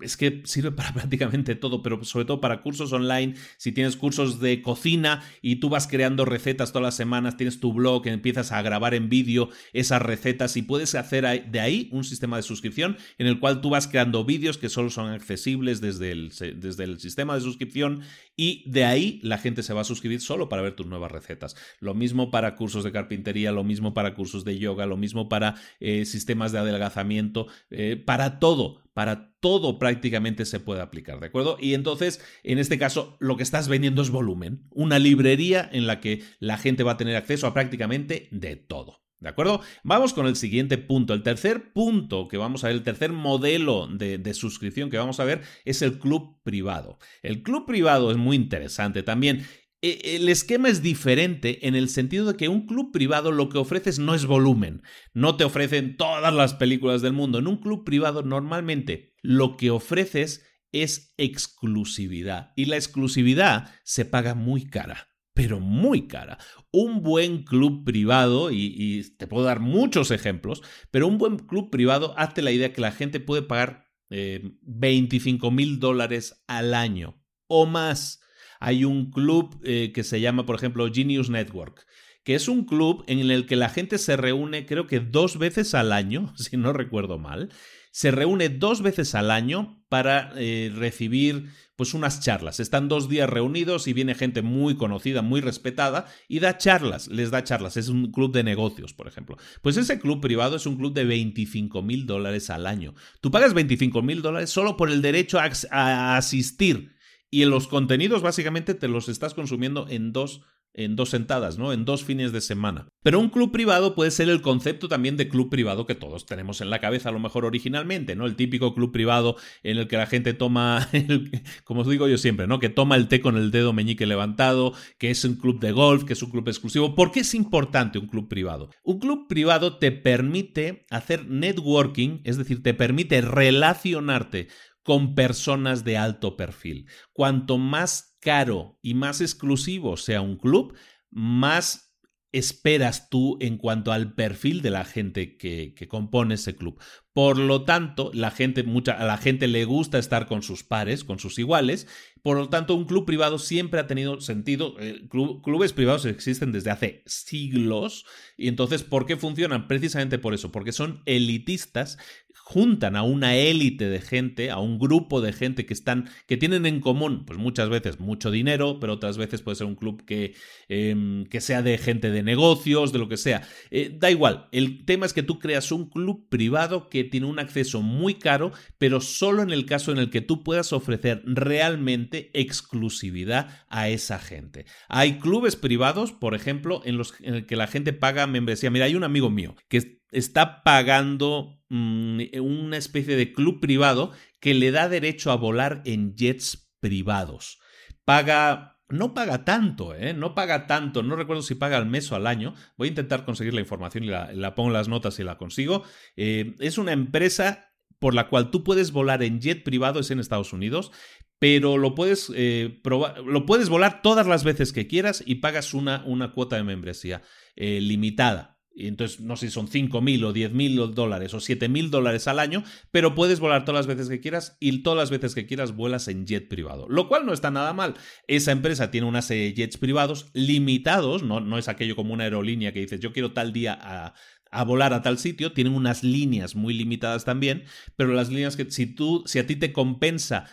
[0.00, 3.34] es que sirve para prácticamente todo, pero sobre todo para cursos online.
[3.56, 7.72] Si tienes cursos de cocina y tú vas creando recetas todas las semanas, tienes tu
[7.72, 12.36] blog, empiezas a grabar en vídeo esas recetas y puedes hacer de ahí un sistema
[12.36, 16.32] de suscripción en el cual tú vas creando vídeos que solo son accesibles desde el,
[16.56, 18.02] desde el sistema de suscripción
[18.36, 21.56] y de ahí la gente se va a suscribir solo para ver tus nuevas recetas.
[21.80, 25.56] Lo mismo para cursos de carpintería, lo mismo para cursos de yoga, lo mismo para
[25.80, 31.56] eh, sistemas de adelgazamiento, eh, para todo para todo prácticamente se puede aplicar, ¿de acuerdo?
[31.60, 36.00] Y entonces, en este caso, lo que estás vendiendo es volumen, una librería en la
[36.00, 39.04] que la gente va a tener acceso a prácticamente de todo.
[39.20, 39.60] ¿De acuerdo?
[39.84, 41.14] Vamos con el siguiente punto.
[41.14, 45.20] El tercer punto que vamos a ver, el tercer modelo de, de, suscripción que vamos
[45.20, 46.98] a ver es el club privado.
[47.22, 49.46] El club privado es muy interesante también
[49.80, 53.98] el esquema es diferente en el sentido de que un club privado lo que ofreces
[53.98, 54.82] no es volumen,
[55.14, 57.38] no te ofrecen todas las películas del mundo.
[57.38, 64.34] En un club privado normalmente lo que ofreces es exclusividad y la exclusividad se paga
[64.34, 66.38] muy cara, pero muy cara.
[66.72, 72.14] Un buen club privado, y, te puedo dar muchos ejemplos, pero un buen club privado,
[72.18, 77.66] hazte la idea que la gente puede pagar 25 eh, mil dólares al año o
[77.66, 78.20] más
[78.60, 81.86] hay un club eh, que se llama, por ejemplo, Genius Network,
[82.24, 85.74] que es un club en el que la gente se reúne creo que dos veces
[85.74, 87.50] al año, si no recuerdo mal,
[87.90, 92.60] se reúne dos veces al año para eh, recibir pues unas charlas.
[92.60, 97.30] Están dos días reunidos y viene gente muy conocida, muy respetada y da charlas, les
[97.30, 97.76] da charlas.
[97.76, 99.36] Es un club de negocios, por ejemplo.
[99.62, 102.94] Pues ese club privado es un club de 25 mil dólares al año.
[103.20, 106.97] Tú pagas 25 mil dólares solo por el derecho a asistir
[107.30, 110.42] y los contenidos básicamente te los estás consumiendo en dos
[110.78, 111.72] en dos sentadas, ¿no?
[111.72, 112.88] En dos fines de semana.
[113.02, 116.60] Pero un club privado puede ser el concepto también de club privado que todos tenemos
[116.60, 118.26] en la cabeza a lo mejor originalmente, ¿no?
[118.26, 120.88] El típico club privado en el que la gente toma,
[121.64, 122.60] como os digo yo siempre, ¿no?
[122.60, 126.04] Que toma el té con el dedo meñique levantado, que es un club de golf,
[126.04, 126.94] que es un club exclusivo.
[126.94, 128.70] ¿Por qué es importante un club privado?
[128.84, 134.46] Un club privado te permite hacer networking, es decir, te permite relacionarte
[134.82, 136.86] con personas de alto perfil.
[137.12, 140.76] Cuanto más caro y más exclusivo sea un club,
[141.10, 141.88] más
[142.30, 146.80] esperas tú en cuanto al perfil de la gente que, compone ese club.
[147.14, 151.04] Por lo tanto, la gente, mucha, a la gente le gusta estar con sus pares,
[151.04, 151.86] con sus iguales.
[152.22, 154.76] Por lo tanto, un club privado siempre ha tenido sentido.
[154.78, 158.04] Eh, clubes privados existen desde hace siglos.
[158.36, 159.66] Y entonces, ¿por qué funcionan?
[159.66, 161.98] Precisamente por eso, porque son elitistas
[162.42, 166.66] juntan a una élite de gente, a un grupo de gente que están, que tienen
[166.66, 170.34] en común, pues muchas veces mucho dinero, pero otras veces puede ser un club que,
[170.68, 173.42] em, que sea de gente de negocios, de lo que sea.
[173.70, 177.38] Eh, da igual, el tema es que tú creas un club privado que tiene un
[177.38, 182.30] acceso muy caro, pero solo en el caso en el que tú puedas ofrecer realmente
[182.32, 184.66] exclusividad a esa gente.
[184.88, 188.70] Hay clubes privados, por ejemplo, en los en el que la gente paga membresía.
[188.70, 194.54] Mira, hay un amigo mío que está pagando mm, una especie de club privado que
[194.54, 197.58] le da derecho a volar en jets privados.
[198.04, 200.14] Paga no paga tanto, ¿eh?
[200.14, 201.02] No paga tanto.
[201.02, 202.54] No recuerdo si paga al mes o al año.
[202.76, 205.84] Voy a intentar conseguir la información y la, pongo en las notas si la consigo.
[206.16, 210.20] Eh, es una empresa por la cual tú puedes volar en jet privado, es en
[210.20, 210.92] Estados Unidos,
[211.38, 216.02] pero lo puedes, eh, lo puedes volar todas las veces que quieras y pagas una,
[216.06, 217.22] una cuota de membresía
[217.56, 218.57] eh, limitada.
[218.86, 222.28] Entonces no sé si son 5 mil o 10 mil dólares o 7 mil dólares
[222.28, 225.46] al año, pero puedes volar todas las veces que quieras y todas las veces que
[225.46, 227.94] quieras vuelas en jet privado, lo cual no está nada mal.
[228.26, 232.24] Esa empresa tiene una serie de jets privados limitados, no, no es aquello como una
[232.24, 234.14] aerolínea que dices yo quiero tal día a
[234.50, 237.64] a volar a tal sitio, tienen unas líneas muy limitadas también,
[237.96, 240.46] pero las líneas que si tú, si a ti te compensa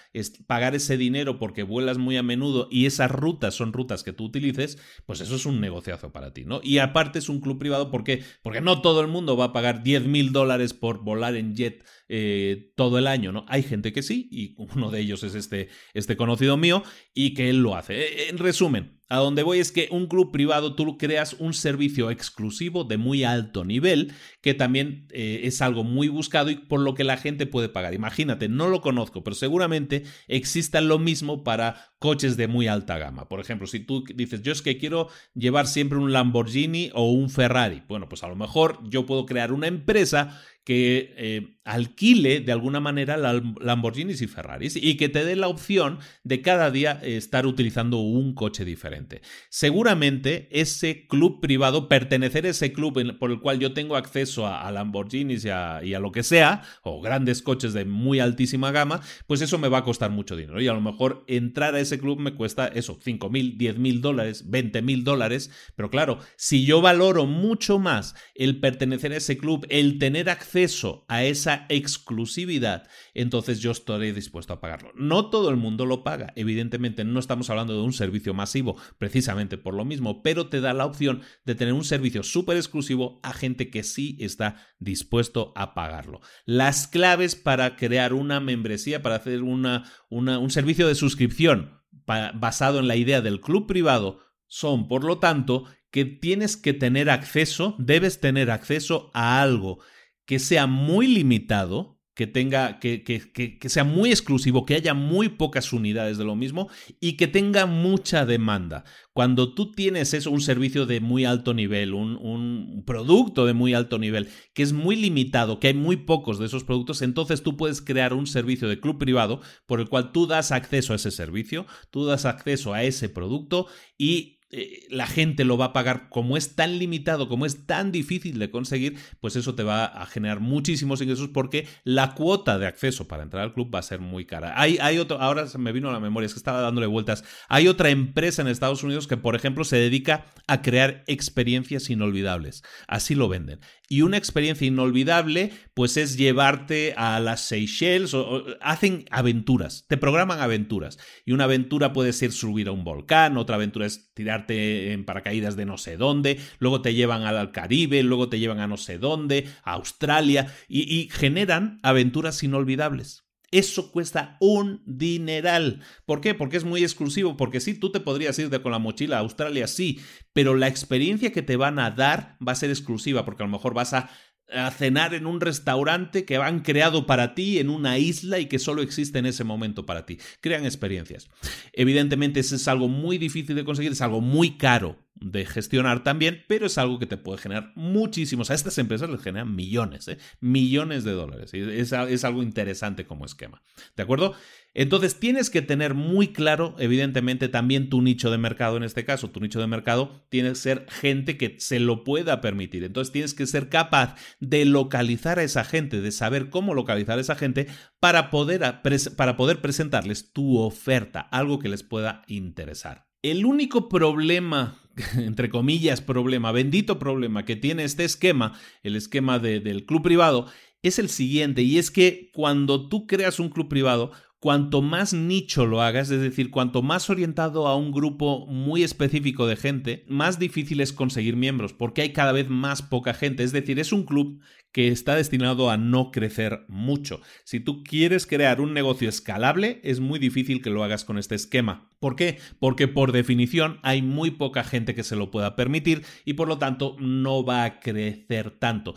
[0.48, 4.26] pagar ese dinero porque vuelas muy a menudo y esas rutas son rutas que tú
[4.26, 6.60] utilices, pues eso es un negociazo para ti, ¿no?
[6.64, 9.84] Y aparte es un club privado porque, porque no todo el mundo va a pagar
[9.84, 13.46] 10 mil dólares por volar en jet eh, todo el año, ¿no?
[13.48, 16.84] Hay gente que sí, y uno de ellos es este, este conocido mío,
[17.14, 18.00] y que él lo hace.
[18.00, 22.10] Eh, en resumen, a donde voy es que un club privado tú creas un servicio
[22.10, 26.96] exclusivo de muy alto nivel, que también eh, es algo muy buscado y por lo
[26.96, 27.94] que la gente puede pagar.
[27.94, 33.28] Imagínate, no lo conozco, pero seguramente exista lo mismo para coches de muy alta gama.
[33.28, 37.30] Por ejemplo, si tú dices, yo es que quiero llevar siempre un Lamborghini o un
[37.30, 42.52] Ferrari, bueno, pues a lo mejor yo puedo crear una empresa que eh, alquile de
[42.52, 47.46] alguna manera Lamborghinis y Ferraris y que te dé la opción de cada día estar
[47.46, 49.22] utilizando un coche diferente.
[49.50, 54.72] Seguramente ese club privado, pertenecer a ese club por el cual yo tengo acceso a,
[54.72, 59.02] Lamborghinis y a, y a, lo que sea, o grandes coches de muy altísima gama,
[59.28, 60.60] pues eso me va a costar mucho dinero.
[60.62, 64.02] Y a lo mejor entrar a ese club me cuesta eso, 5 mil, 10 mil
[64.02, 65.52] dólares, 20 mil dólares.
[65.76, 71.06] Pero claro, si yo valoro mucho más el pertenecer a ese club, el tener acceso
[71.08, 74.92] a esa exclusividad, entonces yo estaré dispuesto a pagarlo.
[74.96, 79.58] No todo el mundo lo paga, evidentemente no estamos hablando de un servicio masivo precisamente
[79.58, 83.34] por lo mismo, pero te da la opción de tener un servicio súper exclusivo a
[83.34, 86.22] gente que sí está dispuesto a pagarlo.
[86.46, 91.75] Las claves para crear una membresía, para hacer una, un servicio de suscripción
[92.06, 97.10] basado en la idea del club privado son, por lo tanto, que tienes que tener
[97.10, 99.80] acceso, debes tener acceso a algo
[100.26, 105.30] que sea muy limitado, que tenga, que, que, que, sea muy exclusivo, que haya muy
[105.30, 106.70] pocas unidades de lo mismo
[107.02, 108.86] y que tenga mucha demanda.
[109.12, 113.74] Cuando tú tienes eso, un servicio de muy alto nivel, un, un, producto de muy
[113.74, 117.58] alto nivel, que es muy limitado, que hay muy pocos de esos productos, entonces tú
[117.58, 121.12] puedes crear un servicio de club privado por el cual tú das acceso a ese
[121.12, 126.08] servicio, tú das acceso a ese producto y eh, la gente lo va a pagar,
[126.08, 130.06] como es tan limitado, como es tan difícil de conseguir, pues eso te va a
[130.06, 134.00] generar muchísimos ingresos porque la cuota de acceso para entrar al club va a ser
[134.00, 134.54] muy cara.
[134.56, 137.26] Hay, hay otro, ahora se me vino a la memoria, es que estaba dándole vueltas.
[137.50, 142.64] Hay otra empresa en Estados Unidos que, por ejemplo, se dedica a crear experiencias inolvidables.
[142.88, 143.60] Así lo venden.
[143.88, 150.40] Y una experiencia inolvidable, pues es llevarte a las Seychelles, o, hacen aventuras, te programan
[150.40, 150.98] aventuras.
[151.26, 154.12] Y una aventura puede ser subir a un volcán, otra aventura es
[154.50, 158.68] en paracaídas de no sé dónde, luego te llevan al Caribe, luego te llevan a
[158.68, 163.26] no sé dónde, a Australia, y generan aventuras inolvidables.
[163.52, 165.82] Eso cuesta un dineral.
[166.06, 166.34] ¿Por qué?
[166.34, 167.38] Porque es muy exclusivo.
[167.38, 170.02] Porque sí, tú te podrías ir con la mochila a Australia, sí,
[170.34, 173.52] pero la experiencia que te van a dar va a ser exclusiva, porque a lo
[173.54, 174.10] mejor vas a
[174.52, 178.60] a cenar en un restaurante que han creado para ti en una isla y que
[178.60, 180.20] solo existe en ese momento para ti.
[180.42, 181.30] Crean experiencias.
[181.74, 186.44] Evidentemente, eso es algo muy difícil de conseguir, es algo muy caro de gestionar también,
[186.48, 188.52] pero es algo que te puede generar muchísimos.
[188.52, 190.18] A estas empresas les generan millones, ¿eh?
[190.42, 191.54] millones de dólares.
[191.54, 193.62] Es, es algo interesante como esquema.
[193.96, 194.36] ¿De acuerdo?
[194.78, 199.32] Entonces tienes que tener muy claro, evidentemente, también tu nicho de mercado en este caso.
[199.32, 202.84] Tu nicho de mercado tiene que ser gente que se lo pueda permitir.
[202.84, 207.22] Entonces tienes que ser capaz de localizar a esa gente, de saber cómo localizar a
[207.22, 207.68] esa gente
[208.02, 208.82] para poder,
[209.16, 213.08] para poder presentarles tu oferta, algo que les pueda interesar.
[213.22, 214.78] El único problema
[215.18, 220.48] entre comillas, problema, bendito problema que tiene este esquema, el esquema del club privado,
[220.82, 224.12] es el siguiente, y es que cuando tú creas un club privado,
[224.46, 229.48] cuanto más nicho lo hagas, es decir, cuanto más orientado a un grupo muy específico
[229.48, 233.42] de gente, más difícil es conseguir miembros, porque hay cada vez más poca gente.
[233.42, 234.40] Es decir, es un club
[234.72, 237.22] que está destinado a no crecer mucho.
[237.44, 241.34] Si tú quieres crear un negocio escalable, es muy difícil que lo hagas con este
[241.34, 241.90] esquema.
[242.00, 242.38] ¿Por qué?
[242.60, 246.60] Porque por definición hay muy poca gente que se lo pueda permitir y por lo
[246.60, 248.94] tanto no va a crecer tanto.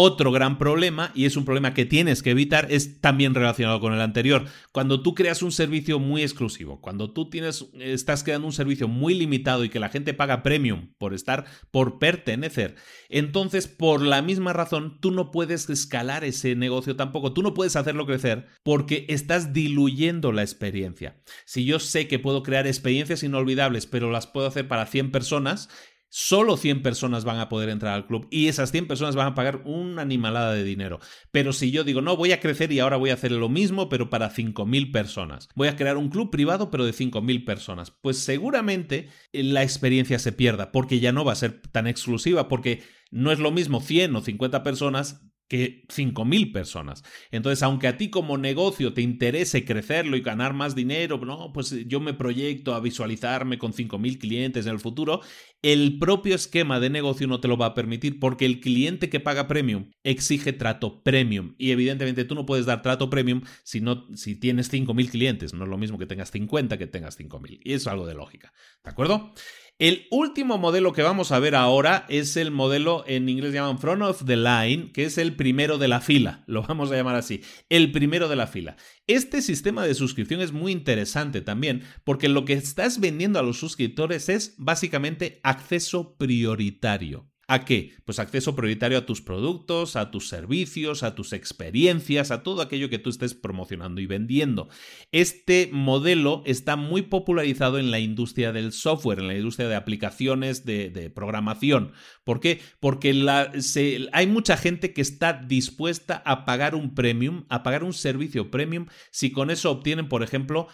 [0.00, 3.92] Otro gran problema, y es un problema que tienes que evitar, es también relacionado con
[3.92, 4.44] el anterior.
[4.70, 9.14] Cuando tú creas un servicio muy exclusivo, cuando tú tienes, estás creando un servicio muy
[9.14, 12.76] limitado y que la gente paga premium por estar, por pertenecer,
[13.08, 17.74] entonces por la misma razón tú no puedes escalar ese negocio tampoco, tú no puedes
[17.74, 21.20] hacerlo crecer porque estás diluyendo la experiencia.
[21.44, 25.68] Si yo sé que puedo crear experiencias inolvidables, pero las puedo hacer para 100 personas,
[26.10, 29.34] Solo 100 personas van a poder entrar al club y esas 100 personas van a
[29.34, 31.00] pagar una animalada de dinero.
[31.30, 33.88] Pero si yo digo, no, voy a crecer y ahora voy a hacer lo mismo,
[33.88, 35.48] pero para 5.000 personas.
[35.54, 37.90] Voy a crear un club privado, pero de 5.000 personas.
[37.90, 42.48] Pues seguramente eh, la experiencia se pierda, porque ya no va a ser tan exclusiva,
[42.48, 47.02] porque no es lo mismo 100 o 50 personas que 5.000 personas.
[47.30, 51.74] Entonces, aunque a ti como negocio te interese crecerlo y ganar más dinero, no, pues
[51.86, 55.22] yo me proyecto a visualizarme con 5.000 clientes en el futuro,
[55.62, 59.20] el propio esquema de negocio no te lo va a permitir porque el cliente que
[59.20, 61.54] paga premium exige trato premium.
[61.58, 65.64] Y evidentemente tú no puedes dar trato premium si, no, si tienes 5.000 clientes, no
[65.64, 68.52] es lo mismo que tengas 50 que tengas 5.000 y es algo de lógica,
[68.84, 69.32] ¿de acuerdo?
[69.80, 74.02] El último modelo que vamos a ver ahora es el modelo en inglés llaman front
[74.02, 77.42] of the line, que es el primero de la fila, lo vamos a llamar así,
[77.68, 78.76] el primero de la fila.
[79.06, 83.60] Este sistema de suscripción es muy interesante también, porque lo que estás vendiendo a los
[83.60, 87.30] suscriptores es básicamente acceso prioritario.
[87.50, 87.94] ¿A qué?
[88.04, 92.90] Pues acceso prioritario a tus productos, a tus servicios, a tus experiencias, a todo aquello
[92.90, 94.68] que tú estés promocionando y vendiendo.
[95.12, 100.66] Este modelo está muy popularizado en la industria del software, en la industria de aplicaciones
[100.66, 101.92] de, programación.
[102.22, 102.60] ¿Por qué?
[102.80, 103.14] Porque
[104.12, 108.88] hay mucha gente que está dispuesta a pagar un premium, a pagar un servicio premium,
[109.10, 110.68] si con eso obtienen, por ejemplo,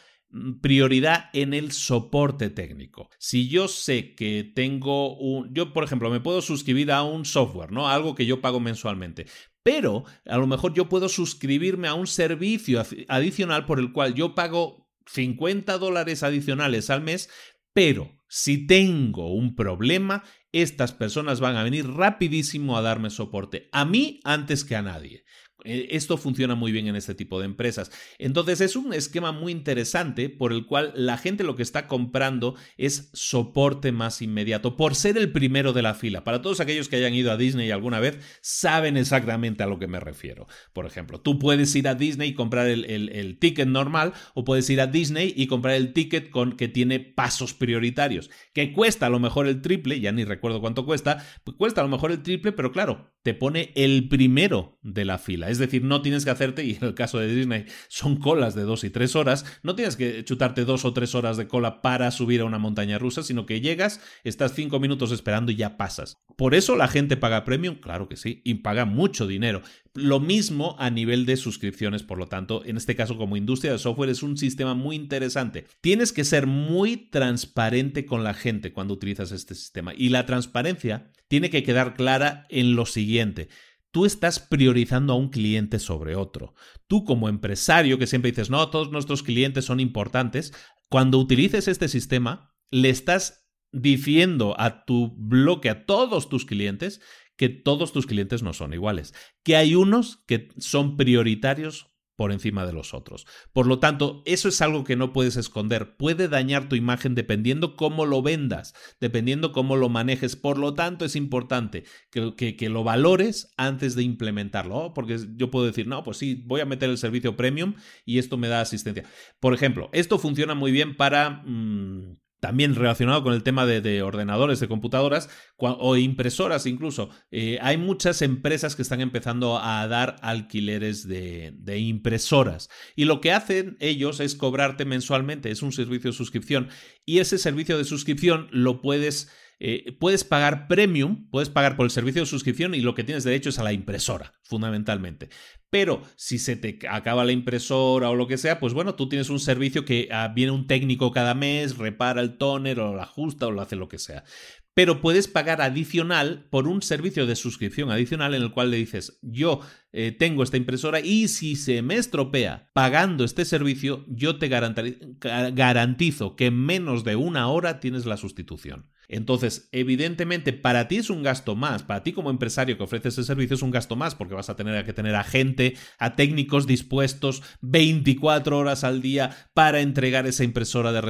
[0.61, 3.09] prioridad en el soporte técnico.
[3.19, 7.73] Si yo sé que tengo un, yo por ejemplo me puedo suscribir a un software,
[7.73, 7.89] ¿no?
[7.89, 9.27] Algo que yo pago mensualmente,
[9.63, 14.35] pero a lo mejor yo puedo suscribirme a un servicio adicional por el cual yo
[14.35, 17.31] pago 50 dólares adicionales al mes,
[17.73, 23.85] pero si tengo un problema, estas personas van a venir rapidísimo a darme soporte, a
[23.85, 25.25] mí antes que a nadie.
[25.65, 27.91] Eh, esto funciona muy bien en este tipo de empresas.
[28.19, 32.55] Entonces es un esquema muy interesante por el cual la gente lo que está comprando
[32.77, 36.23] es soporte más inmediato, por ser el primero de la fila.
[36.23, 39.87] Para todos aquellos que hayan ido a Disney alguna vez, saben exactamente a lo que
[39.87, 40.47] me refiero.
[40.73, 44.81] Por ejemplo, tú puedes ir a Disney y comprar el, ticket normal o puedes ir
[44.81, 49.19] a Disney y comprar el ticket con que tiene pasos prioritarios, que cuesta a lo
[49.19, 52.53] mejor el triple, ya ni recuerdo cuánto cuesta, pues cuesta a lo mejor el triple,
[52.53, 55.49] pero claro, te pone el primero de la fila.
[55.55, 58.63] Es decir, no tienes que hacerte, y en el caso de Disney son colas de
[58.63, 62.11] dos y tres horas, no tienes que chutarte dos o tres horas de cola para
[62.11, 66.19] subir a una montaña rusa, sino que llegas, estás cinco minutos esperando y ya pasas.
[66.37, 69.63] Por eso la gente paga premium, claro que sí, y paga mucho dinero.
[69.95, 73.79] Lo mismo a nivel de suscripciones, por lo tanto, en este caso como industria de
[73.79, 75.67] software es un sistema muy interesante.
[75.81, 81.13] Tienes que ser muy transparente con la gente cuando utilizas este sistema y la transparencia
[81.29, 83.49] tiene que quedar clara en lo siguiente.
[83.95, 86.57] Tú estás priorizando a un cliente sobre otro.
[86.89, 90.53] Tú como empresario que siempre dices, no, todos nuestros clientes son importantes,
[90.91, 97.01] cuando utilices este sistema, le estás diciendo a tu bloque, a todos tus clientes,
[97.37, 99.15] que todos tus clientes no son iguales,
[99.45, 103.27] que hay unos que son prioritarios por encima de los otros.
[103.53, 105.97] Por lo tanto, eso es algo que no puedes esconder.
[105.97, 110.37] Puede dañar tu imagen dependiendo cómo lo vendas, dependiendo cómo lo manejes.
[110.37, 114.95] Por lo tanto, es importante que, lo valores antes de implementarlo.
[114.95, 118.37] Porque yo puedo decir, no, pues sí, voy a meter el servicio premium y esto
[118.37, 119.05] me da asistencia.
[119.41, 121.43] Por ejemplo, esto funciona muy bien para...
[121.45, 127.09] Mm, también relacionado con el tema de, ordenadores, de computadoras o impresoras incluso.
[127.31, 133.23] Eh, hay muchas empresas que están empezando a dar alquileres de, de, impresoras y lo
[133.23, 136.69] que hacen ellos es cobrarte mensualmente, es un servicio de suscripción
[137.07, 139.31] y ese servicio de suscripción lo puedes
[139.67, 143.25] Eh, puedes pagar premium, puedes pagar por el servicio de suscripción y lo que tienes
[143.25, 145.31] derecho es a la impresora, fundamentalmente.
[145.71, 149.31] Pero si se te acaba la impresora o lo que sea, pues bueno, tú tienes
[149.31, 153.47] un servicio que ah, viene un técnico cada mes, repara el tóner o lo ajusta
[153.47, 154.25] o lo hace lo que sea
[154.75, 159.21] pero puedes pagar adicional por un servicio de suscripción adicional en el cual le dices,
[159.23, 159.61] yo
[159.93, 166.35] eh, tengo esta impresora y si se me estropea pagando este servicio, yo te garantizo
[166.35, 168.91] que en menos de una hora tienes la sustitución.
[169.09, 173.25] Entonces, evidentemente, para ti es un gasto más, para ti como empresario que ofrece ese
[173.25, 176.67] servicio es un gasto más, porque vas a tener que tener a gente, a técnicos
[176.67, 181.01] dispuestos 24 horas al día para entregar esa impresora de,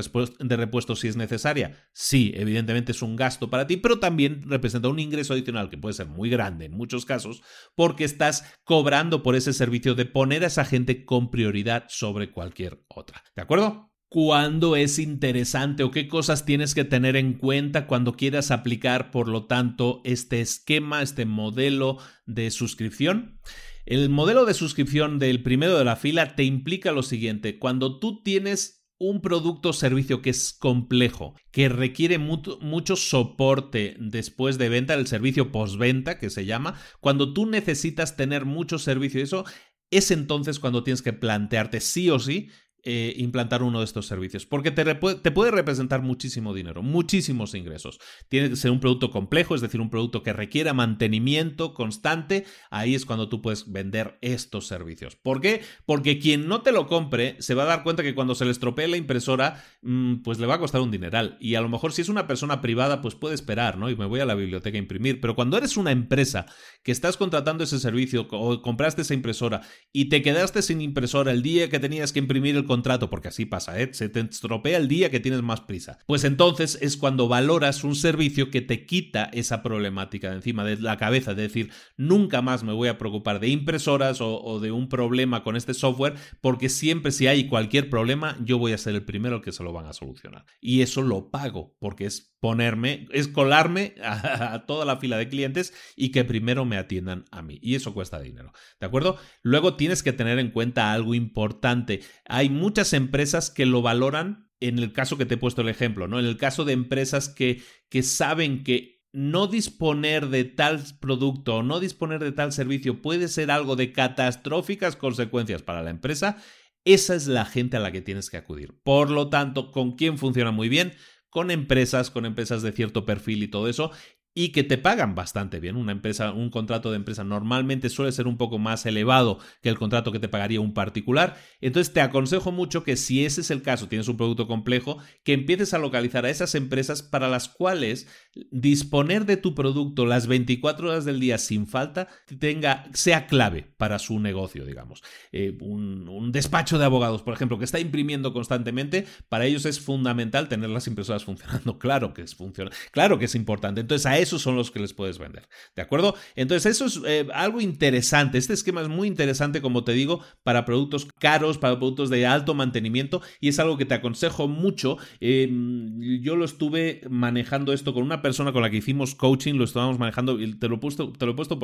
[0.41, 1.89] de repuesto si es necesaria.
[1.93, 5.95] Sí, evidentemente es un gasto para ti, pero también representa un ingreso adicional que puede
[5.95, 7.43] ser muy grande en muchos casos,
[7.75, 12.85] porque estás cobrando por ese servicio de poner a esa gente con prioridad sobre cualquier
[12.89, 13.23] otra.
[13.35, 13.94] ¿De acuerdo?
[14.15, 19.27] Cuándo es interesante o qué cosas tienes que tener en cuenta cuando quieras aplicar, por
[19.27, 23.41] lo tanto, este esquema, este modelo de suscripción.
[23.87, 28.23] El modelo de suscripción del primero de la fila te implica lo siguiente, cuando tú
[28.23, 34.95] tienes un producto o servicio que es complejo, que requiere mucho, soporte después de venta,
[34.95, 39.45] el servicio postventa que se llama, cuando tú necesitas tener mucho servicio eso,
[39.91, 42.49] es entonces cuando tienes que plantearte sí o sí
[42.85, 47.99] eh, implantar uno de estos servicios, porque te, te, puede representar muchísimo dinero, muchísimos ingresos.
[48.29, 52.45] Tiene que ser un producto complejo, es decir, un producto que requiera mantenimiento constante.
[52.71, 55.17] Ahí es cuando tú puedes vender estos servicios.
[55.17, 55.63] ¿Por qué?
[55.87, 58.51] Porque quien no te lo compre se va a dar cuenta que cuando se le
[58.51, 61.39] estropee la impresora, mm, pues le va a costar un dineral.
[61.41, 63.89] Y a lo mejor si es una persona privada, pues puede esperar, ¿no?
[63.89, 65.21] Y me voy a la biblioteca a imprimir.
[65.21, 66.47] Pero cuando eres una empresa
[66.83, 69.63] que estás contratando ese servicio o compraste esa impresora
[69.93, 73.47] y te quedaste sin impresora el día que tenías que imprimir el contrato, porque así
[73.47, 73.91] pasa, ¿eh?
[73.93, 75.99] se te estropea el día que tienes más prisa.
[76.07, 80.79] Pues entonces es cuando valoras un servicio que te quita esa problemática de encima de
[80.79, 84.73] la cabeza, de decir, nunca más me voy a preocupar de impresoras o, o de
[84.73, 88.97] un problema con este software, porque siempre si hay cualquier problema, yo voy a ser
[88.97, 90.45] el primero que se lo van a solucionar.
[90.61, 95.73] Y eso lo pago, porque es ponerme, es colarme a, toda la fila de clientes
[95.97, 97.59] y que primero me atiendan a mí.
[97.63, 98.53] Y eso cuesta dinero.
[98.79, 99.17] ¿De acuerdo?
[99.41, 102.03] Luego tienes que tener en cuenta algo importante.
[102.27, 106.07] Hay muchas empresas que lo valoran en el caso que te he puesto el ejemplo,
[106.07, 106.19] ¿no?
[106.19, 111.63] En el caso de empresas que, que saben que no disponer de tal producto o
[111.63, 116.37] no disponer de tal servicio puede ser algo de catastróficas consecuencias para la empresa,
[116.85, 118.79] esa es la gente a la que tienes que acudir.
[118.83, 120.93] Por lo tanto, ¿con quién funciona muy bien?
[121.35, 123.91] Con empresas, con empresas de cierto perfil y todo eso,
[124.35, 125.75] y que te pagan bastante bien.
[125.75, 129.77] Una empresa, un contrato de empresa normalmente suele ser un poco más elevado que el
[129.77, 131.37] contrato que te pagaría un particular.
[131.61, 135.33] Entonces te aconsejo mucho que si ese es el caso, tienes un producto complejo, que
[135.33, 138.07] empieces a localizar a esas empresas para las cuales
[138.51, 142.09] disponer de tu producto las 24 horas del día sin falta
[142.39, 145.03] tenga, sea clave para su negocio, digamos.
[145.33, 149.81] Eh, un, un, despacho de abogados, por ejemplo, que está imprimiendo constantemente, para ellos es
[149.81, 151.79] fundamental tener las impresoras funcionando.
[151.79, 153.81] Claro que es funciona, claro que es importante.
[153.81, 155.49] Entonces a esos son los que les puedes vender.
[155.77, 156.15] ¿De acuerdo?
[156.37, 158.39] Entonces, eso es eh, algo interesante.
[158.39, 162.55] Este esquema es muy interesante, como te digo, para productos caros, para productos de alto
[162.55, 164.99] mantenimiento y es algo que te aconsejo mucho.
[165.21, 169.65] Em, yo lo estuve manejando esto con una persona con la que hicimos coaching, lo
[169.65, 171.61] estábamos manejando y te lo he puesto, te lo he puesto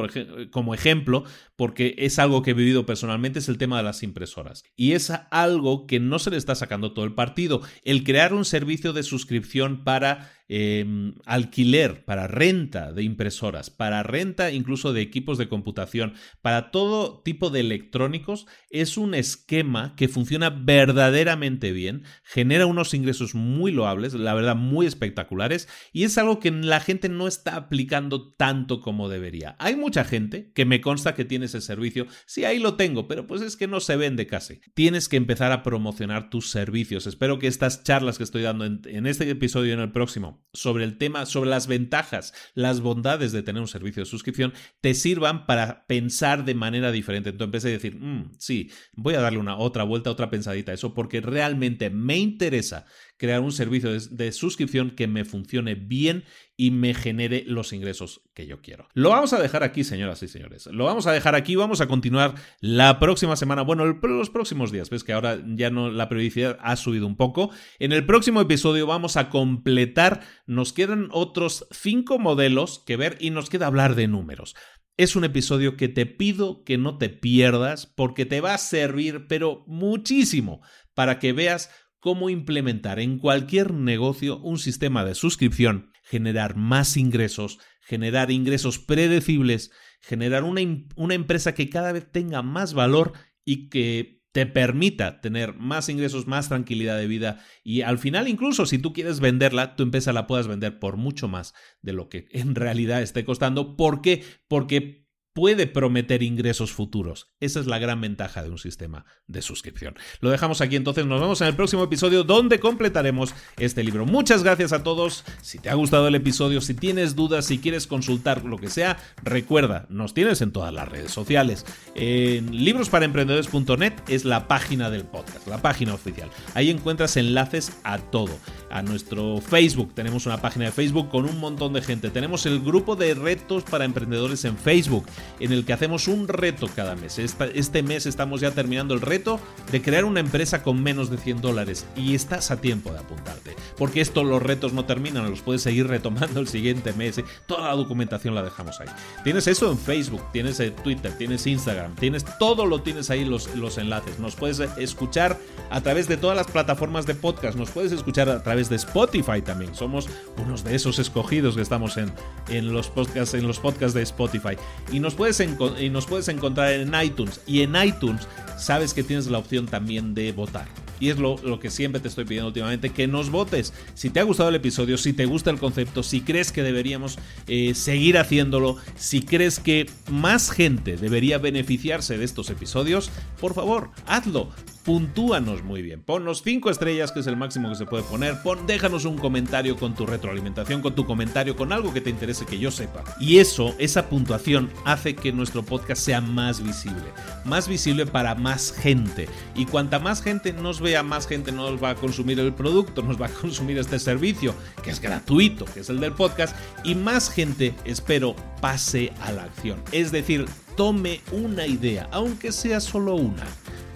[0.50, 1.24] como ejemplo
[1.56, 4.64] porque es algo que he vivido personalmente, es el tema de las impresoras.
[4.76, 7.62] Y es algo que no se le está sacando todo el partido.
[7.82, 14.51] El crear un servicio de suscripción para Em, alquiler, para renta de impresoras, para renta
[14.51, 20.51] incluso de equipos de computación, para todo tipo de electrónicos, es un esquema que funciona
[20.51, 26.51] verdaderamente bien, genera unos ingresos muy loables, la verdad muy espectaculares, y es algo que
[26.51, 29.55] la gente no está aplicando tanto como debería.
[29.61, 33.28] Hay mucha gente que me consta que tiene ese servicio, sí, ahí lo tengo, pero
[33.28, 34.61] pues es que no se vende casi.
[34.74, 37.07] Tienes que empezar a promocionar tus servicios.
[37.07, 40.39] Espero que estas charlas que estoy dando en, en este episodio y en el próximo
[40.53, 44.95] sobre el tema, sobre las ventajas, las bondades de tener un servicio de suscripción, te
[44.95, 49.20] sirvan para pensar de manera diferente en tu empresa y decir, mm, sí, voy a
[49.20, 52.86] darle una otra vuelta, otra pensadita a eso, porque realmente me interesa
[53.21, 56.25] crear un servicio de, suscripción que me funcione bien
[56.57, 58.89] y me genere los ingresos que yo quiero.
[58.95, 60.66] Lo vamos a dejar aquí, señoras y señores.
[60.73, 64.89] Lo vamos a dejar aquí, vamos a continuar la próxima semana, bueno, los próximos días,
[64.89, 67.51] ves que ahora ya no la periodicidad ha subido un poco.
[67.79, 73.29] En el próximo episodio vamos a completar, nos quedan otros cinco modelos que ver y
[73.29, 74.57] nos queda hablar de números.
[74.97, 79.27] Es un episodio que te pido que no te pierdas porque te va a servir,
[79.29, 80.62] pero muchísimo,
[80.95, 87.61] para que veas cómo implementar en cualquier negocio un sistema de suscripción generar más ingresos,
[87.82, 89.70] generar ingresos predecibles,
[90.01, 90.62] generar una,
[90.96, 93.12] una empresa que cada vez tenga más valor
[93.44, 98.66] y que te permita tener más ingresos, más tranquilidad de vida y al final incluso
[98.66, 102.26] si tú quieres venderla, tu empresa la puedas vender por mucho más de lo que
[102.30, 103.76] en realidad esté costando.
[103.76, 104.24] ¿Por qué?
[104.48, 107.31] Porque puede prometer ingresos futuros.
[107.41, 109.95] Esa es la gran ventaja de un sistema de suscripción.
[110.20, 114.07] Lo dejamos aquí entonces, nos vemos en el próximo episodio donde completaremos este libro.
[114.07, 115.24] Muchas gracias a todos.
[115.41, 118.99] Si te ha gustado el episodio, si tienes dudas, si quieres consultar lo que sea,
[119.22, 121.64] recuerda, nos tienes en todas las redes sociales.
[121.95, 126.28] En librosparaemprendedores.net es la página del podcast, la página oficial.
[126.55, 128.37] Ahí encuentras enlaces a todo.
[128.70, 132.11] A nuestro Facebook, tenemos una página de Facebook con un montón de gente.
[132.11, 135.07] Tenemos el grupo de retos para emprendedores en Facebook
[135.39, 137.18] en el que hacemos un reto cada mes.
[137.18, 141.41] este mes estamos ya terminando el reto de crear una empresa con menos de 100
[141.41, 145.63] dólares y estás a tiempo de apuntarte, porque esto los retos no terminan, los puedes
[145.63, 147.18] seguir retomando el siguiente mes.
[147.18, 147.25] ¿eh?
[147.46, 148.88] Toda la documentación la dejamos ahí.
[149.25, 153.54] Tienes eso en Facebook, tienes en Twitter, tienes Instagram, tienes todo lo tienes ahí los,
[153.54, 154.18] los enlaces.
[154.18, 155.38] Nos puedes escuchar
[155.71, 159.42] a través de todas las plataformas de podcast, nos puedes escuchar a través de Spotify
[159.42, 159.75] también.
[159.75, 162.13] Somos unos de esos escogidos que estamos en,
[162.49, 164.57] en los podcasts en los podcasts de Spotify
[164.92, 167.41] y nos puedes y nos puedes encontrar en iTunes.
[167.46, 168.26] Y en iTunes
[168.58, 170.68] sabes que tienes la opción también de votar.
[171.00, 173.72] Y es lo, que siempre te estoy pidiendo últimamente, que nos votes.
[173.95, 177.18] Si te ha gustado el episodio, si te gusta el concepto, si crees que deberíamos
[177.46, 183.11] eh, seguir haciéndolo, si crees que más gente debería beneficiarse de estos episodios,
[183.41, 184.50] por favor, hazlo
[184.84, 186.02] puntúanos muy bien.
[186.02, 188.42] Ponnos 5 estrellas, que es el máximo que se puede poner.
[188.42, 192.46] Pon, déjanos un comentario con tu retroalimentación, con tu comentario, con algo que te interese
[192.46, 193.04] que yo sepa.
[193.20, 197.04] Y eso, esa puntuación, hace que nuestro podcast sea más visible.
[197.44, 199.28] Más visible para más gente.
[199.54, 203.20] Y cuanta más gente nos vea, más gente nos va a consumir el producto, nos
[203.20, 206.57] va a consumir este servicio, que es gratuito, que es el del podcast.
[206.84, 209.82] Y más gente, espero, pase a la acción.
[209.92, 210.46] Es decir,
[210.80, 213.44] tome una idea, aunque sea solo una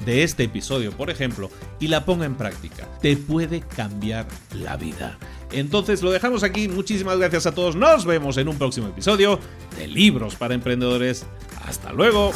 [0.05, 1.51] de este episodio, por ejemplo,
[1.81, 2.86] y la ponga en práctica.
[3.01, 5.19] Te puede cambiar la vida.
[5.51, 6.69] Entonces lo dejamos aquí.
[6.69, 7.74] Muchísimas gracias a todos.
[7.74, 9.40] Nos vemos en un próximo episodio
[9.78, 11.24] de Libros para Emprendedores.
[11.66, 12.32] Hasta luego.